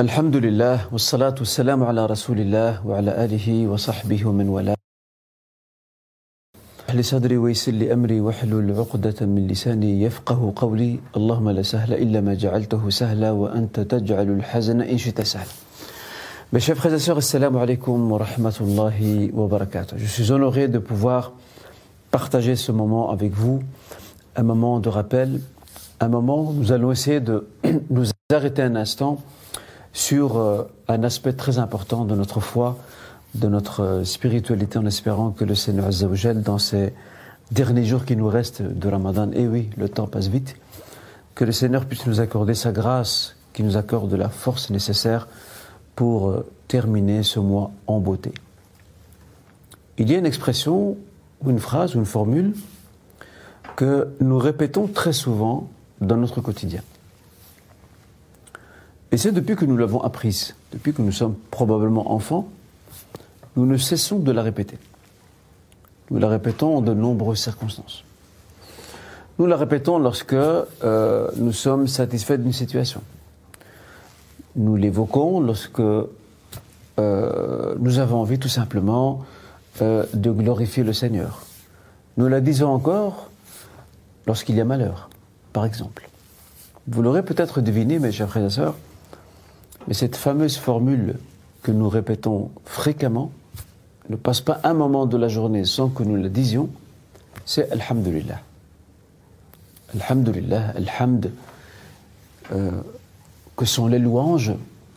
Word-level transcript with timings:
الحمد 0.00 0.36
لله 0.36 0.88
والصلاة 0.92 1.34
والسلام 1.44 1.84
على 1.84 2.06
رسول 2.06 2.40
الله 2.40 2.86
وعلى 2.86 3.24
آله 3.24 3.68
وصحبه 3.68 4.26
ومن 4.28 4.48
والاه 4.48 4.76
احل 6.88 7.04
صدري 7.04 7.36
ويسر 7.36 7.72
لي 7.72 7.92
أمري 7.92 8.20
واحلل 8.20 8.72
عقدة 8.80 9.26
من 9.26 9.46
لساني 9.46 10.02
يفقه 10.02 10.52
قولي 10.56 11.00
اللهم 11.16 11.50
لا 11.50 11.62
سهل 11.62 11.92
إلا 11.92 12.20
ما 12.20 12.34
جعلته 12.34 12.90
سهلا 12.90 13.30
وأنت 13.30 13.80
تجعل 13.80 14.28
الحزن 14.40 14.80
إن 14.80 14.98
شئت 14.98 15.20
سهلا 15.20 15.52
Mes 16.52 16.60
chers 16.60 16.76
frères 16.76 16.94
et 16.94 16.98
sœurs, 16.98 17.18
assalamu 17.18 17.58
alaikum 17.58 18.10
wa 18.10 18.18
rahmatullahi 18.18 19.30
wa 19.32 19.46
barakatuh. 19.46 19.96
Je 19.98 20.06
suis 20.06 20.32
honoré 20.32 20.66
de 20.66 20.78
pouvoir 20.78 21.32
partager 22.10 22.56
ce 22.56 22.72
moment 22.72 23.10
avec 23.10 23.32
vous, 23.32 23.60
un 24.34 24.42
moment 24.42 24.80
de 24.80 24.88
rappel, 24.88 25.40
un 26.00 26.08
moment 26.08 26.40
où 26.40 26.52
nous 26.54 26.72
allons 26.72 26.90
essayer 26.90 27.20
de 27.20 27.46
nous 27.90 28.06
arrêter 28.32 28.62
un 28.62 28.74
instant 28.74 29.18
sur 29.92 30.36
euh, 30.36 30.64
un 30.88 31.02
aspect 31.02 31.32
très 31.32 31.58
important 31.58 32.04
de 32.04 32.14
notre 32.14 32.40
foi, 32.40 32.78
de 33.34 33.48
notre 33.48 33.82
euh, 33.82 34.04
spiritualité, 34.04 34.78
en 34.78 34.86
espérant 34.86 35.30
que 35.30 35.44
le 35.44 35.54
Seigneur 35.54 35.86
Azzawajal, 35.86 36.42
dans 36.42 36.58
ces 36.58 36.92
derniers 37.50 37.84
jours 37.84 38.04
qui 38.04 38.16
nous 38.16 38.28
restent 38.28 38.62
de 38.62 38.88
Ramadan, 38.88 39.30
et 39.32 39.46
oui, 39.46 39.70
le 39.76 39.88
temps 39.88 40.06
passe 40.06 40.28
vite, 40.28 40.56
que 41.34 41.44
le 41.44 41.52
Seigneur 41.52 41.86
puisse 41.86 42.06
nous 42.06 42.20
accorder 42.20 42.54
sa 42.54 42.72
grâce, 42.72 43.36
qui 43.52 43.62
nous 43.62 43.76
accorde 43.76 44.12
la 44.14 44.28
force 44.28 44.70
nécessaire 44.70 45.26
pour 45.96 46.30
euh, 46.30 46.46
terminer 46.68 47.22
ce 47.22 47.40
mois 47.40 47.72
en 47.86 47.98
beauté. 47.98 48.32
Il 49.98 50.10
y 50.10 50.14
a 50.14 50.18
une 50.18 50.26
expression, 50.26 50.96
ou 51.42 51.50
une 51.50 51.58
phrase, 51.58 51.96
ou 51.96 51.98
une 51.98 52.06
formule 52.06 52.54
que 53.76 54.08
nous 54.20 54.38
répétons 54.38 54.86
très 54.86 55.12
souvent 55.12 55.68
dans 56.00 56.16
notre 56.16 56.40
quotidien. 56.40 56.82
Et 59.12 59.16
c'est 59.16 59.32
depuis 59.32 59.56
que 59.56 59.64
nous 59.64 59.76
l'avons 59.76 60.00
apprise, 60.02 60.54
depuis 60.72 60.92
que 60.92 61.02
nous 61.02 61.12
sommes 61.12 61.34
probablement 61.50 62.12
enfants, 62.12 62.48
nous 63.56 63.66
ne 63.66 63.76
cessons 63.76 64.18
de 64.18 64.30
la 64.30 64.42
répéter. 64.42 64.78
Nous 66.10 66.18
la 66.18 66.28
répétons 66.28 66.78
en 66.78 66.80
de 66.80 66.94
nombreuses 66.94 67.40
circonstances. 67.40 68.04
Nous 69.38 69.46
la 69.46 69.56
répétons 69.56 69.98
lorsque 69.98 70.34
euh, 70.34 71.30
nous 71.36 71.52
sommes 71.52 71.88
satisfaits 71.88 72.36
d'une 72.36 72.52
situation. 72.52 73.02
Nous 74.56 74.76
l'évoquons 74.76 75.40
lorsque 75.40 75.80
euh, 75.80 77.74
nous 77.78 77.98
avons 77.98 78.18
envie 78.18 78.38
tout 78.38 78.48
simplement 78.48 79.24
euh, 79.82 80.04
de 80.14 80.30
glorifier 80.30 80.84
le 80.84 80.92
Seigneur. 80.92 81.42
Nous 82.16 82.28
la 82.28 82.40
disons 82.40 82.68
encore 82.68 83.30
lorsqu'il 84.26 84.56
y 84.56 84.60
a 84.60 84.64
malheur, 84.64 85.08
par 85.52 85.64
exemple. 85.64 86.08
Vous 86.86 87.02
l'aurez 87.02 87.24
peut-être 87.24 87.60
deviné, 87.60 87.98
mes 87.98 88.12
chers 88.12 88.28
frères 88.28 88.44
et 88.44 88.50
sœurs, 88.50 88.74
mais 89.86 89.94
cette 89.94 90.16
fameuse 90.16 90.56
formule 90.56 91.16
que 91.62 91.72
nous 91.72 91.88
répétons 91.88 92.50
fréquemment 92.64 93.32
ne 94.08 94.16
passe 94.16 94.40
pas 94.40 94.60
un 94.64 94.74
moment 94.74 95.06
de 95.06 95.16
la 95.16 95.28
journée 95.28 95.64
sans 95.64 95.88
que 95.88 96.02
nous 96.02 96.16
la 96.16 96.28
disions, 96.28 96.68
c'est 97.44 97.70
Alhamdulillah. 97.70 98.40
Alhamdulillah, 99.94 100.74
Alhamd, 100.76 101.32
euh, 102.52 102.70
que 103.56 103.64
sont 103.64 103.86
les 103.86 103.98
louanges 103.98 104.52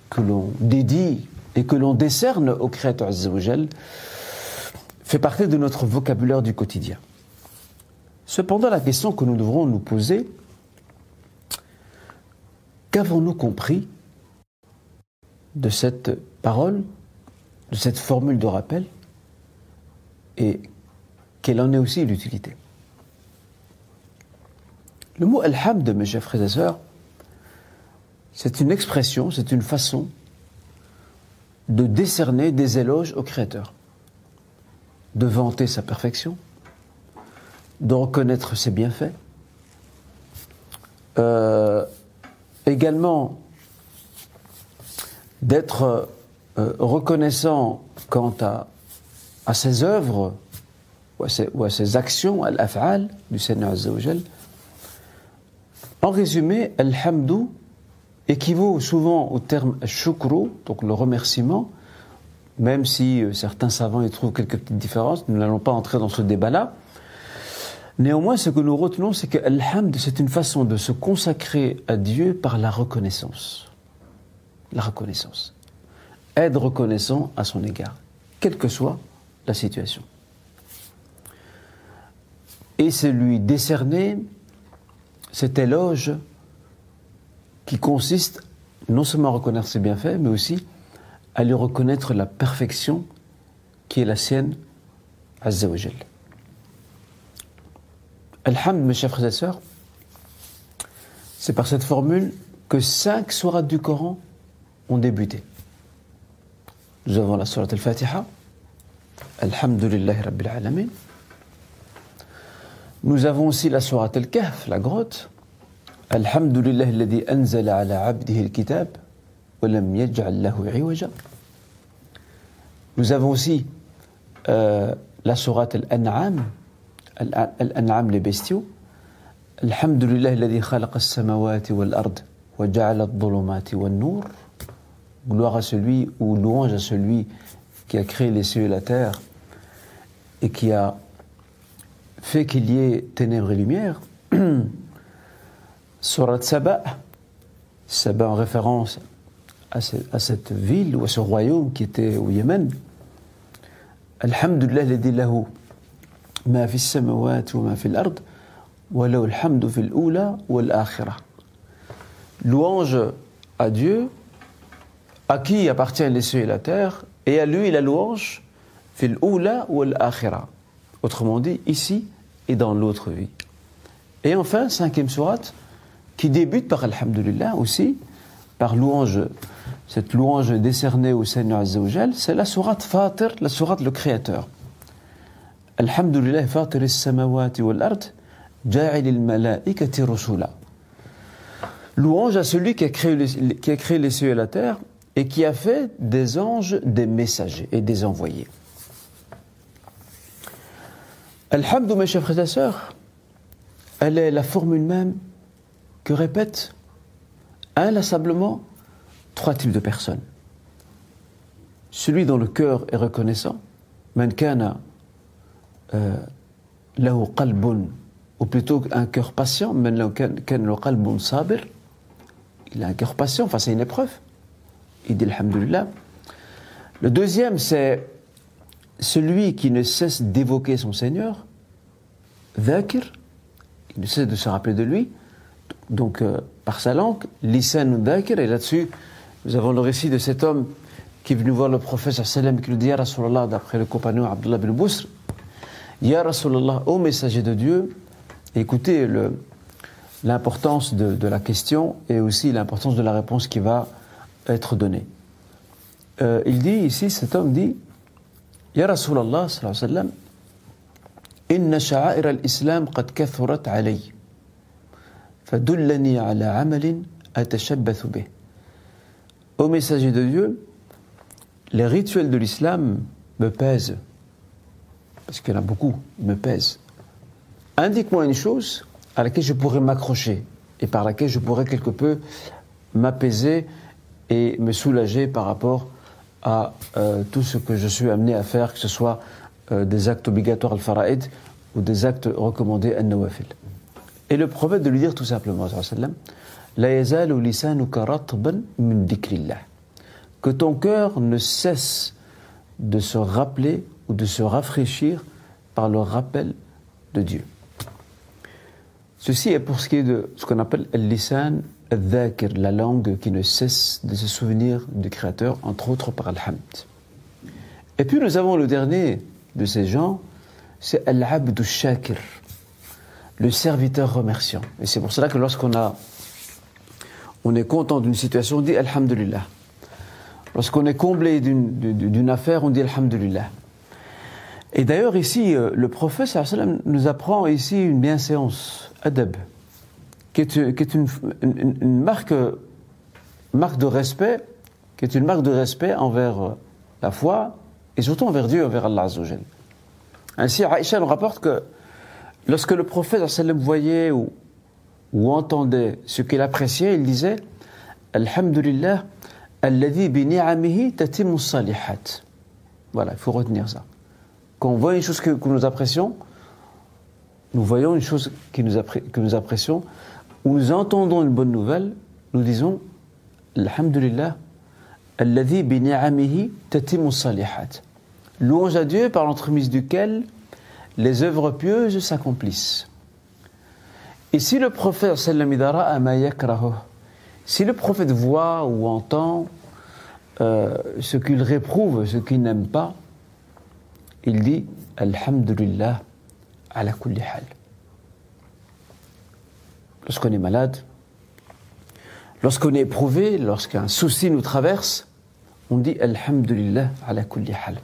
que 0.10 0.22
l'on 0.22 0.52
dédie 0.60 1.28
et 1.56 1.66
que 1.66 1.76
l'on 1.76 1.94
décerne 1.94 2.50
au 2.50 2.68
Créateur 2.68 3.08
Azzawajal, 3.08 3.68
fait 5.04 5.20
partie 5.20 5.48
de 5.48 5.58
notre 5.58 5.86
vocabulaire 5.86 6.42
du 6.42 6.54
quotidien. 6.54 6.98
Cependant, 8.26 8.70
la 8.70 8.80
question 8.80 9.12
que 9.12 9.26
nous 9.26 9.36
devrons 9.36 9.66
nous 9.66 9.80
poser, 9.80 10.28
qu'avons-nous 12.92 13.36
compris 13.36 13.88
de 15.56 15.70
cette 15.70 16.12
parole, 16.42 16.84
de 17.72 17.76
cette 17.76 17.98
formule 17.98 18.40
de 18.40 18.48
rappel, 18.48 18.86
et 20.38 20.62
quelle 21.42 21.62
en 21.62 21.72
est 21.74 21.78
aussi 21.78 22.06
l'utilité. 22.06 22.56
Le 25.20 25.26
mot 25.28 25.42
Alhamd, 25.42 25.88
mes 25.96 26.06
chers 26.06 26.24
frères 26.24 26.42
et 26.42 26.50
sœurs, 26.50 26.80
c'est 28.34 28.60
une 28.60 28.72
expression, 28.72 29.30
c'est 29.30 29.52
une 29.52 29.62
façon 29.62 30.08
de 31.70 31.86
décerner 31.86 32.52
des 32.52 32.80
éloges 32.80 33.14
au 33.16 33.24
Créateur, 33.24 33.74
de 35.16 35.28
vanter 35.28 35.68
sa 35.68 35.84
perfection, 35.84 36.36
de 37.80 37.94
reconnaître 37.94 38.58
ses 38.58 38.72
bienfaits, 38.72 39.14
euh, 41.20 41.86
également 42.66 43.40
d'être 45.44 46.08
euh, 46.58 46.74
reconnaissant 46.80 47.82
quant 48.10 48.34
à, 48.42 49.54
ses 49.54 49.84
œuvres 49.84 50.34
ou 51.20 51.26
à 51.26 51.30
ses, 51.30 51.50
ou 51.54 51.66
à 51.66 51.98
actions, 51.98 52.44
al-af'al 52.44 53.10
du 53.30 53.40
Seigneur 53.40 53.72
Azzawajal. 53.72 54.22
En 56.02 56.12
résumé, 56.12 56.72
Alhamdou 56.78 57.52
équivaut 58.28 58.80
souvent 58.80 59.32
au 59.32 59.40
terme 59.40 59.78
shukru, 59.86 60.50
donc 60.66 60.82
le 60.82 60.94
remerciement, 60.94 61.70
même 62.58 62.86
si 62.86 63.22
euh, 63.22 63.34
certains 63.34 63.70
savants 63.70 64.02
y 64.02 64.10
trouvent 64.10 64.32
quelques 64.32 64.58
petites 64.58 64.78
différences, 64.78 65.26
nous 65.28 65.38
n'allons 65.38 65.60
pas 65.60 65.72
entrer 65.72 66.00
dans 66.00 66.10
ce 66.10 66.22
débat-là. 66.22 66.74
Néanmoins, 68.00 68.38
ce 68.38 68.50
que 68.50 68.62
nous 68.62 68.78
retenons, 68.78 69.12
c'est 69.12 69.28
que 69.28 69.40
Alhamd, 69.40 69.96
c'est 69.98 70.20
une 70.20 70.30
façon 70.30 70.64
de 70.64 70.78
se 70.78 70.94
consacrer 70.94 71.84
à 71.88 71.98
Dieu 71.98 72.34
par 72.34 72.58
la 72.58 72.72
reconnaissance. 72.72 73.73
La 74.74 74.82
reconnaissance. 74.82 75.54
Être 76.36 76.58
reconnaissant 76.58 77.32
à 77.38 77.44
son 77.44 77.64
égard, 77.64 77.96
quelle 78.40 78.58
que 78.58 78.68
soit 78.68 79.00
la 79.46 79.54
situation. 79.54 80.02
Et 82.78 82.90
c'est 82.92 83.12
lui 83.12 83.40
décerner 83.40 84.18
cet 85.32 85.60
éloge 85.60 86.14
qui 87.66 87.78
consiste 87.78 88.42
non 88.90 89.04
seulement 89.04 89.30
à 89.30 89.32
reconnaître 89.32 89.68
ses 89.68 89.80
bienfaits, 89.80 90.18
mais 90.20 90.30
aussi 90.30 90.66
à 91.36 91.44
lui 91.44 91.54
reconnaître 91.54 92.14
la 92.14 92.26
perfection 92.26 93.06
qui 93.90 94.02
est 94.02 94.06
la 94.06 94.16
sienne, 94.16 94.56
Azzawajal. 95.42 95.94
Alhamd, 98.46 98.84
mes 98.84 98.94
chers 98.94 99.10
frères 99.10 99.26
et 99.28 99.32
sœurs, 99.32 99.62
c'est 101.38 101.54
par 101.54 101.68
cette 101.68 101.84
formule 101.84 102.34
que 102.70 102.80
cinq 102.80 103.32
sourates 103.32 103.68
du 103.68 103.80
Coran 103.80 104.18
ont 104.94 104.98
débuté. 104.98 105.44
Nous 107.08 107.18
avons 107.18 107.36
la 107.36 107.46
sourate 107.46 107.74
al-Fatiha, 107.74 108.26
Alhamdulillah 109.40 110.14
Rabbil 110.24 110.48
Alamin. 110.48 110.88
Nous 113.04 113.26
avons 113.26 113.48
aussi 113.48 113.70
la 113.70 113.82
sourate 113.82 114.16
al-Kahf, 114.18 114.68
la 114.68 114.80
grotte. 114.80 115.30
Alhamdulillah 116.10 116.88
alladhi 116.88 117.24
anzala 117.28 117.78
ala 117.80 118.06
abdihi 118.06 118.44
al-kitab 118.44 118.88
wa 119.62 119.68
lam 119.68 119.96
yaj'al 119.96 120.42
lahu 120.42 120.70
iwaja. 120.70 121.10
Nous 122.98 123.12
avons 123.12 123.32
aussi 123.32 123.66
euh, 124.48 124.94
la 125.26 125.36
sourate 125.36 125.76
al-An'am, 125.76 126.44
الأنعام 127.22 128.12
les 128.12 128.20
bestiaux 128.20 128.64
الحمد 129.64 130.04
لله 130.04 130.34
الذي 130.34 130.62
خلق 130.62 130.96
السماوات 130.96 131.72
والأرض 131.72 132.20
وجعل 132.60 133.02
الظلمات 133.02 133.74
والنور 133.74 134.24
gloire 135.28 135.56
à 135.56 135.62
celui 135.62 136.10
ou 136.20 136.36
louange 136.36 136.74
à 136.74 136.80
celui 136.80 137.28
qui 137.88 137.98
a 137.98 138.04
créé 138.04 138.32
les 138.32 138.44
cieux 138.44 138.64
et 138.64 138.68
la 138.68 138.82
terre 138.82 139.22
et 140.42 140.50
qui 140.50 140.72
a 140.72 140.96
fait 142.22 142.46
qu'il 142.46 142.70
y 142.70 142.80
ait 142.80 143.02
ténèbres 143.16 143.52
et 143.52 143.56
lumière. 143.56 144.02
Surat 146.02 146.42
Saba, 146.42 146.84
Saba 147.88 148.30
en 148.30 148.36
référence 148.36 149.00
à, 149.72 149.80
cette 149.82 150.52
ville 150.52 150.96
ou 150.96 151.06
à 151.06 151.08
ce 151.08 151.20
royaume 151.20 151.72
qui 151.72 151.84
était 151.84 152.18
au 152.18 152.30
Yémen. 152.30 152.70
Alhamdulillah, 154.20 154.84
ladi 154.84 155.12
lahu 155.12 155.44
ma 156.46 156.68
fi 156.68 156.80
samawat 156.80 157.46
wa 157.54 157.62
ma 157.62 157.76
fi 157.76 157.90
l'ard 157.90 158.14
wa 158.92 159.08
lahu 159.08 159.26
alhamdu 159.26 159.70
fi 159.70 159.90
wa. 159.92 160.38
Louange 162.46 162.98
à 163.58 163.70
Dieu 163.70 164.10
à 165.30 165.38
qui 165.38 165.70
appartiennent 165.70 166.14
les 166.14 166.22
cieux 166.22 166.42
et 166.42 166.46
la 166.46 166.60
terre, 166.60 167.06
et 167.26 167.40
à 167.40 167.46
lui 167.46 167.72
la 167.72 167.82
louange, 167.82 168.44
fil 168.96 169.18
oula 169.22 169.66
ou 169.70 169.84
l'akhira. 169.84 170.50
Autrement 171.02 171.40
dit, 171.40 171.60
ici 171.66 172.06
et 172.48 172.56
dans 172.56 172.74
l'autre 172.74 173.10
vie. 173.10 173.30
Et 174.24 174.36
enfin, 174.36 174.70
cinquième 174.70 175.10
sourate, 175.10 175.54
qui 176.18 176.30
débute 176.30 176.68
par 176.68 176.84
Alhamdulillah 176.84 177.56
aussi, 177.56 177.98
par 178.58 178.76
louange, 178.76 179.22
cette 179.88 180.14
louange 180.14 180.52
décernée 180.52 181.14
au 181.14 181.24
Seigneur 181.26 181.60
Azzawajal, 181.60 182.14
c'est 182.14 182.36
la 182.36 182.46
sourate 182.46 182.84
Fatir, 182.84 183.36
la 183.42 183.50
sourate 183.50 183.82
le 183.82 183.92
Créateur. 183.92 184.48
Alhamdulillah 185.78 186.48
Fatir 186.48 186.82
al-Samawati 186.82 187.62
wal-Ard, 187.62 188.00
Ja'il 188.70 189.08
al-Mala'ikati 189.08 190.04
Rasula. 190.04 190.52
Louange 191.96 192.38
à 192.38 192.44
celui 192.44 192.76
qui 192.76 192.86
a 192.86 192.90
créé 192.90 194.00
les 194.00 194.10
cieux 194.10 194.30
et 194.30 194.36
la 194.36 194.48
terre, 194.48 194.78
et 195.16 195.28
qui 195.28 195.46
a 195.46 195.54
fait 195.54 195.92
des 196.00 196.38
anges 196.38 196.80
des 196.84 197.06
messagers 197.06 197.70
et 197.72 197.82
des 197.82 198.04
envoyés. 198.04 198.48
Alhamdou, 201.52 201.96
mes 201.96 202.08
chers 202.08 202.24
frères 202.24 202.40
et 202.40 202.48
sœurs, 202.48 202.96
elle 204.00 204.18
est 204.18 204.32
la 204.32 204.44
formule 204.44 204.82
même 204.82 205.16
que 206.04 206.14
répètent 206.14 206.74
inlassablement 207.76 208.64
trois 209.36 209.54
types 209.54 209.72
de 209.72 209.80
personnes. 209.80 210.22
Celui 211.92 212.26
dont 212.26 212.38
le 212.38 212.48
cœur 212.48 212.88
est 212.92 212.98
reconnaissant, 212.98 213.58
man 214.16 214.34
kana 214.34 214.78
euh, 215.94 216.18
lahu 216.98 217.28
qalbun, 217.36 217.86
ou 218.40 218.46
plutôt 218.46 218.84
un 218.92 219.06
cœur 219.06 219.32
patient, 219.32 219.76
sabir, 221.20 221.60
il 222.74 222.84
a 222.84 222.88
un 222.88 222.94
cœur 222.94 223.14
patient 223.14 223.48
face 223.48 223.68
à 223.68 223.72
une 223.72 223.80
épreuve. 223.80 224.10
Il 225.10 225.18
dit 225.18 225.26
Alhamdulillah. 225.26 225.88
Le 227.02 227.10
deuxième, 227.10 227.58
c'est 227.58 228.08
celui 229.00 229.56
qui 229.56 229.72
ne 229.72 229.84
cesse 229.84 230.22
d'évoquer 230.22 230.78
son 230.78 230.94
Seigneur, 230.94 231.46
Dhakir, 232.58 233.12
il 233.96 234.02
ne 234.02 234.08
cesse 234.08 234.28
de 234.28 234.36
se 234.36 234.50
rappeler 234.50 234.74
de 234.74 234.84
lui, 234.84 235.10
donc 235.90 236.22
euh, 236.22 236.40
par 236.66 236.80
sa 236.80 236.94
langue, 236.94 237.24
Lisan 237.42 237.86
Dhakir, 237.86 238.40
et 238.40 238.48
là-dessus, 238.48 238.90
nous 239.46 239.56
avons 239.56 239.74
le 239.74 239.82
récit 239.82 240.10
de 240.10 240.18
cet 240.18 240.44
homme 240.44 240.68
qui 241.24 241.34
est 241.34 241.36
venu 241.36 241.52
voir 241.52 241.70
le 241.70 241.80
prophète 241.80 242.14
sallam 242.14 242.62
qui 242.62 242.72
lui 242.72 242.78
dit 242.78 242.88
Ya 242.88 242.96
Rasulallah, 242.96 243.48
d'après 243.48 243.78
le 243.78 243.86
compagnon 243.86 244.26
Abdullah 244.26 244.58
bin 244.58 244.72
Bousr, 244.72 245.08
Ya 246.02 246.24
Rasulallah, 246.24 246.84
ô 246.86 246.98
messager 246.98 247.42
de 247.42 247.54
Dieu, 247.54 247.96
écoutez 248.56 249.08
l'importance 250.24 250.94
de, 250.94 251.16
de, 251.16 251.28
la 251.28 251.40
question 251.40 251.96
et 252.10 252.20
aussi 252.20 252.52
l'importance 252.52 252.96
de 252.96 253.02
la 253.02 253.14
réponse 253.14 253.48
qui 253.48 253.60
va 253.60 253.88
être 254.47 254.77
donnée. 254.77 255.07
Euh, 256.21 256.43
il 256.47 256.59
dit 256.59 256.71
ici, 256.71 257.11
cet 257.11 257.35
homme 257.35 257.53
dit 257.53 257.77
Ya 258.75 258.87
Rasulallah, 258.87 259.49
sallallahu 259.49 259.77
alayhi 259.77 259.95
wa 259.95 260.03
sallam, 260.03 260.11
إن 261.51 261.79
شعائر 261.79 262.31
الإسلام 262.31 262.87
قد 262.87 263.11
كثرت 263.11 263.69
علي 263.69 264.01
فدلني 265.45 266.19
على 266.19 266.45
عمل 266.45 267.03
أتشبث 267.37 268.07
به 268.07 268.25
Au 269.59 269.69
messager 269.69 270.13
de 270.13 270.23
Dieu, 270.25 270.61
les 271.73 271.87
rituels 271.87 272.31
de 272.31 272.37
l'islam 272.37 273.01
me 273.41 273.51
pèsent, 273.51 273.97
parce 275.27 275.41
qu'il 275.41 275.53
y 275.53 275.57
en 275.57 275.59
a 275.59 275.63
beaucoup, 275.63 275.97
ils 276.21 276.27
me 276.27 276.37
pèsent. 276.37 276.79
Indique-moi 277.77 278.25
une 278.25 278.35
chose 278.35 278.85
à 279.17 279.25
laquelle 279.25 279.43
je 279.43 279.53
pourrais 279.55 279.81
m'accrocher 279.81 280.45
et 280.81 280.87
par 280.87 281.03
laquelle 281.03 281.29
je 281.29 281.41
pourrais 281.41 281.65
quelque 281.65 281.91
peu 281.91 282.21
m'apaiser 282.95 283.67
et 284.34 284.58
me 284.60 284.72
soulager 284.72 285.28
par 285.28 285.46
rapport 285.46 285.88
à 286.42 286.74
euh, 286.98 287.24
tout 287.32 287.44
ce 287.44 287.58
que 287.58 287.76
je 287.76 287.88
suis 287.88 288.10
amené 288.10 288.34
à 288.34 288.44
faire, 288.44 288.74
que 288.74 288.80
ce 288.80 288.88
soit 288.88 289.20
euh, 289.72 289.86
des 289.86 290.10
actes 290.10 290.28
obligatoires 290.28 290.74
al-fara'id 290.74 291.26
ou 291.76 291.82
des 291.82 292.06
actes 292.06 292.28
recommandés 292.36 292.94
al-nawafil. 292.96 293.46
Et 294.30 294.38
le 294.38 294.48
prophète 294.48 294.82
de 294.82 294.90
lui 294.90 295.00
dire 295.00 295.14
tout 295.14 295.26
simplement, 295.26 295.68
que 300.42 300.50
ton 300.50 300.74
cœur 300.74 301.20
ne 301.20 301.38
cesse 301.38 302.14
de 302.80 303.00
se 303.00 303.18
rappeler 303.18 303.86
ou 304.10 304.14
de 304.14 304.26
se 304.26 304.42
rafraîchir 304.42 305.24
par 305.76 305.90
le 305.90 306.00
rappel 306.00 306.54
de 307.14 307.22
Dieu. 307.22 307.44
Ceci 309.20 309.50
est 309.50 309.60
pour 309.60 309.80
ce 309.80 309.88
qui 309.88 309.98
est 309.98 310.04
de 310.04 310.32
ce 310.36 310.46
qu'on 310.46 310.60
appelle 310.60 310.88
al-lisan 310.94 311.62
la 312.56 312.72
langue 312.72 313.18
qui 313.20 313.32
ne 313.32 313.42
cesse 313.42 314.02
de 314.04 314.16
se 314.16 314.28
souvenir 314.28 314.86
du 314.92 315.10
Créateur, 315.10 315.58
entre 315.64 315.90
autres 315.90 316.12
par 316.12 316.28
al-hamd. 316.28 316.58
Et 317.98 318.06
puis 318.06 318.20
nous 318.20 318.38
avons 318.38 318.56
le 318.56 318.68
dernier 318.68 319.22
de 319.56 319.66
ces 319.66 319.86
gens, 319.86 320.22
c'est 320.80 321.08
al-abdu 321.08 321.64
shakir, 321.64 322.18
le 323.38 323.52
serviteur 323.52 324.14
remerciant. 324.14 324.62
Et 324.82 324.86
c'est 324.86 325.00
pour 325.00 325.12
cela 325.12 325.28
que 325.28 325.38
lorsqu'on 325.38 325.74
a, 325.74 325.96
on 327.44 327.56
est 327.56 327.68
content 327.68 328.00
d'une 328.00 328.16
situation, 328.16 328.58
on 328.58 328.62
dit 328.62 328.76
alhamdulillah. 328.76 329.46
Lorsqu'on 330.56 330.86
est 330.86 330.94
comblé 330.94 331.42
d'une 331.42 332.30
affaire, 332.30 332.64
on 332.64 332.70
dit 332.70 332.82
Alhamdulillah. 332.82 333.50
Et 334.74 334.86
d'ailleurs, 334.86 335.16
ici, 335.16 335.56
euh, 335.56 335.70
le 335.74 335.88
prophète 335.88 336.38
nous 336.86 337.08
apprend 337.08 337.48
ici 337.48 337.82
une 337.82 338.00
bienséance, 338.00 338.92
adab, 339.04 339.36
qui 340.34 340.42
est, 340.42 340.76
qui 340.76 340.98
une, 341.42 342.04
marque, 342.04 342.34
marque 343.54 343.78
de 343.78 343.86
respect, 343.86 344.40
qui 344.98 345.06
est 345.06 345.16
une 345.16 345.26
marque 345.26 345.44
de 345.44 345.52
respect 345.52 345.94
envers 345.96 346.42
euh, 346.42 346.50
la 347.02 347.12
foi 347.12 347.58
et 347.98 348.02
surtout 348.02 348.26
envers 348.28 348.48
Dieu, 348.48 348.66
envers 348.66 348.86
Allah 348.86 349.04
Azzawajal. 349.04 349.40
Ainsi, 350.38 350.64
Aïcha 350.64 351.00
nous 351.00 351.06
rapporte 351.06 351.40
que 351.40 351.64
lorsque 352.48 352.72
le 352.72 352.84
prophète 352.84 353.28
sallam 353.28 353.60
voyait 353.60 354.12
ou, 354.12 354.32
entendait 355.14 356.00
ce 356.08 356.24
qu'il 356.24 356.42
appréciait, 356.42 356.96
il 356.96 357.04
disait 357.04 357.36
Alhamdulillah, 358.14 359.06
voilà, 362.94 363.14
il 363.14 363.18
faut 363.18 363.32
retenir 363.32 363.70
ça. 363.70 363.86
Quand 364.60 364.70
on 364.70 364.78
voit 364.78 364.96
une 364.96 365.02
chose 365.02 365.22
que, 365.22 365.30
nous 365.48 365.66
apprécions, 365.66 366.16
nous 367.54 367.64
voyons 367.64 367.96
une 367.96 368.02
chose 368.02 368.32
que 368.52 368.62
nous, 368.62 369.36
apprécions, 369.36 369.84
ou 370.46 370.54
nous 370.54 370.72
entendons 370.72 371.22
une 371.24 371.30
bonne 371.30 371.52
nouvelle, 371.52 371.94
nous 372.34 372.44
disons 372.44 372.80
Alhamdulillah, 373.56 374.36
alladhi 375.18 375.64
bi 375.64 375.80
ni'amihi 375.80 376.52
tatimu 376.70 377.12
salihat. 377.12 377.82
Louange 378.40 378.76
à 378.76 378.86
Dieu 378.86 379.10
par 379.10 379.26
l'entremise 379.26 379.70
duquel 379.70 380.24
les 380.98 381.24
œuvres 381.24 381.52
pieuses 381.52 382.00
s'accomplissent. 382.00 382.88
Et 384.34 384.40
si 384.40 384.58
le 384.60 384.70
prophète 384.70 385.16
si 387.46 387.66
le 387.66 387.74
prophète 387.74 388.12
voit 388.12 388.66
ou 388.66 388.88
entend 388.88 389.48
euh, 390.42 390.78
ce 391.00 391.18
qu'il 391.18 391.42
réprouve, 391.42 392.06
ce 392.06 392.18
qu'il 392.18 392.42
n'aime 392.42 392.68
pas, 392.68 392.96
il 394.24 394.42
dit 394.42 394.66
Alhamdulillah 394.98 396.02
ala 396.72 396.94
kulli 396.94 397.22
hal. 397.22 397.44
Lorsqu'on 400.06 400.32
est 400.32 400.38
malade, 400.38 400.78
lorsqu'on 402.42 402.74
est 402.74 402.82
éprouvé, 402.82 403.38
lorsqu'un 403.38 403.88
souci 403.88 404.30
nous 404.30 404.42
traverse, 404.42 405.08
on 405.70 405.78
dit 405.78 405.98
Alhamdulillah 406.00 406.90
ala 407.08 407.24
kulli 407.24 407.54
hal. 407.54 407.78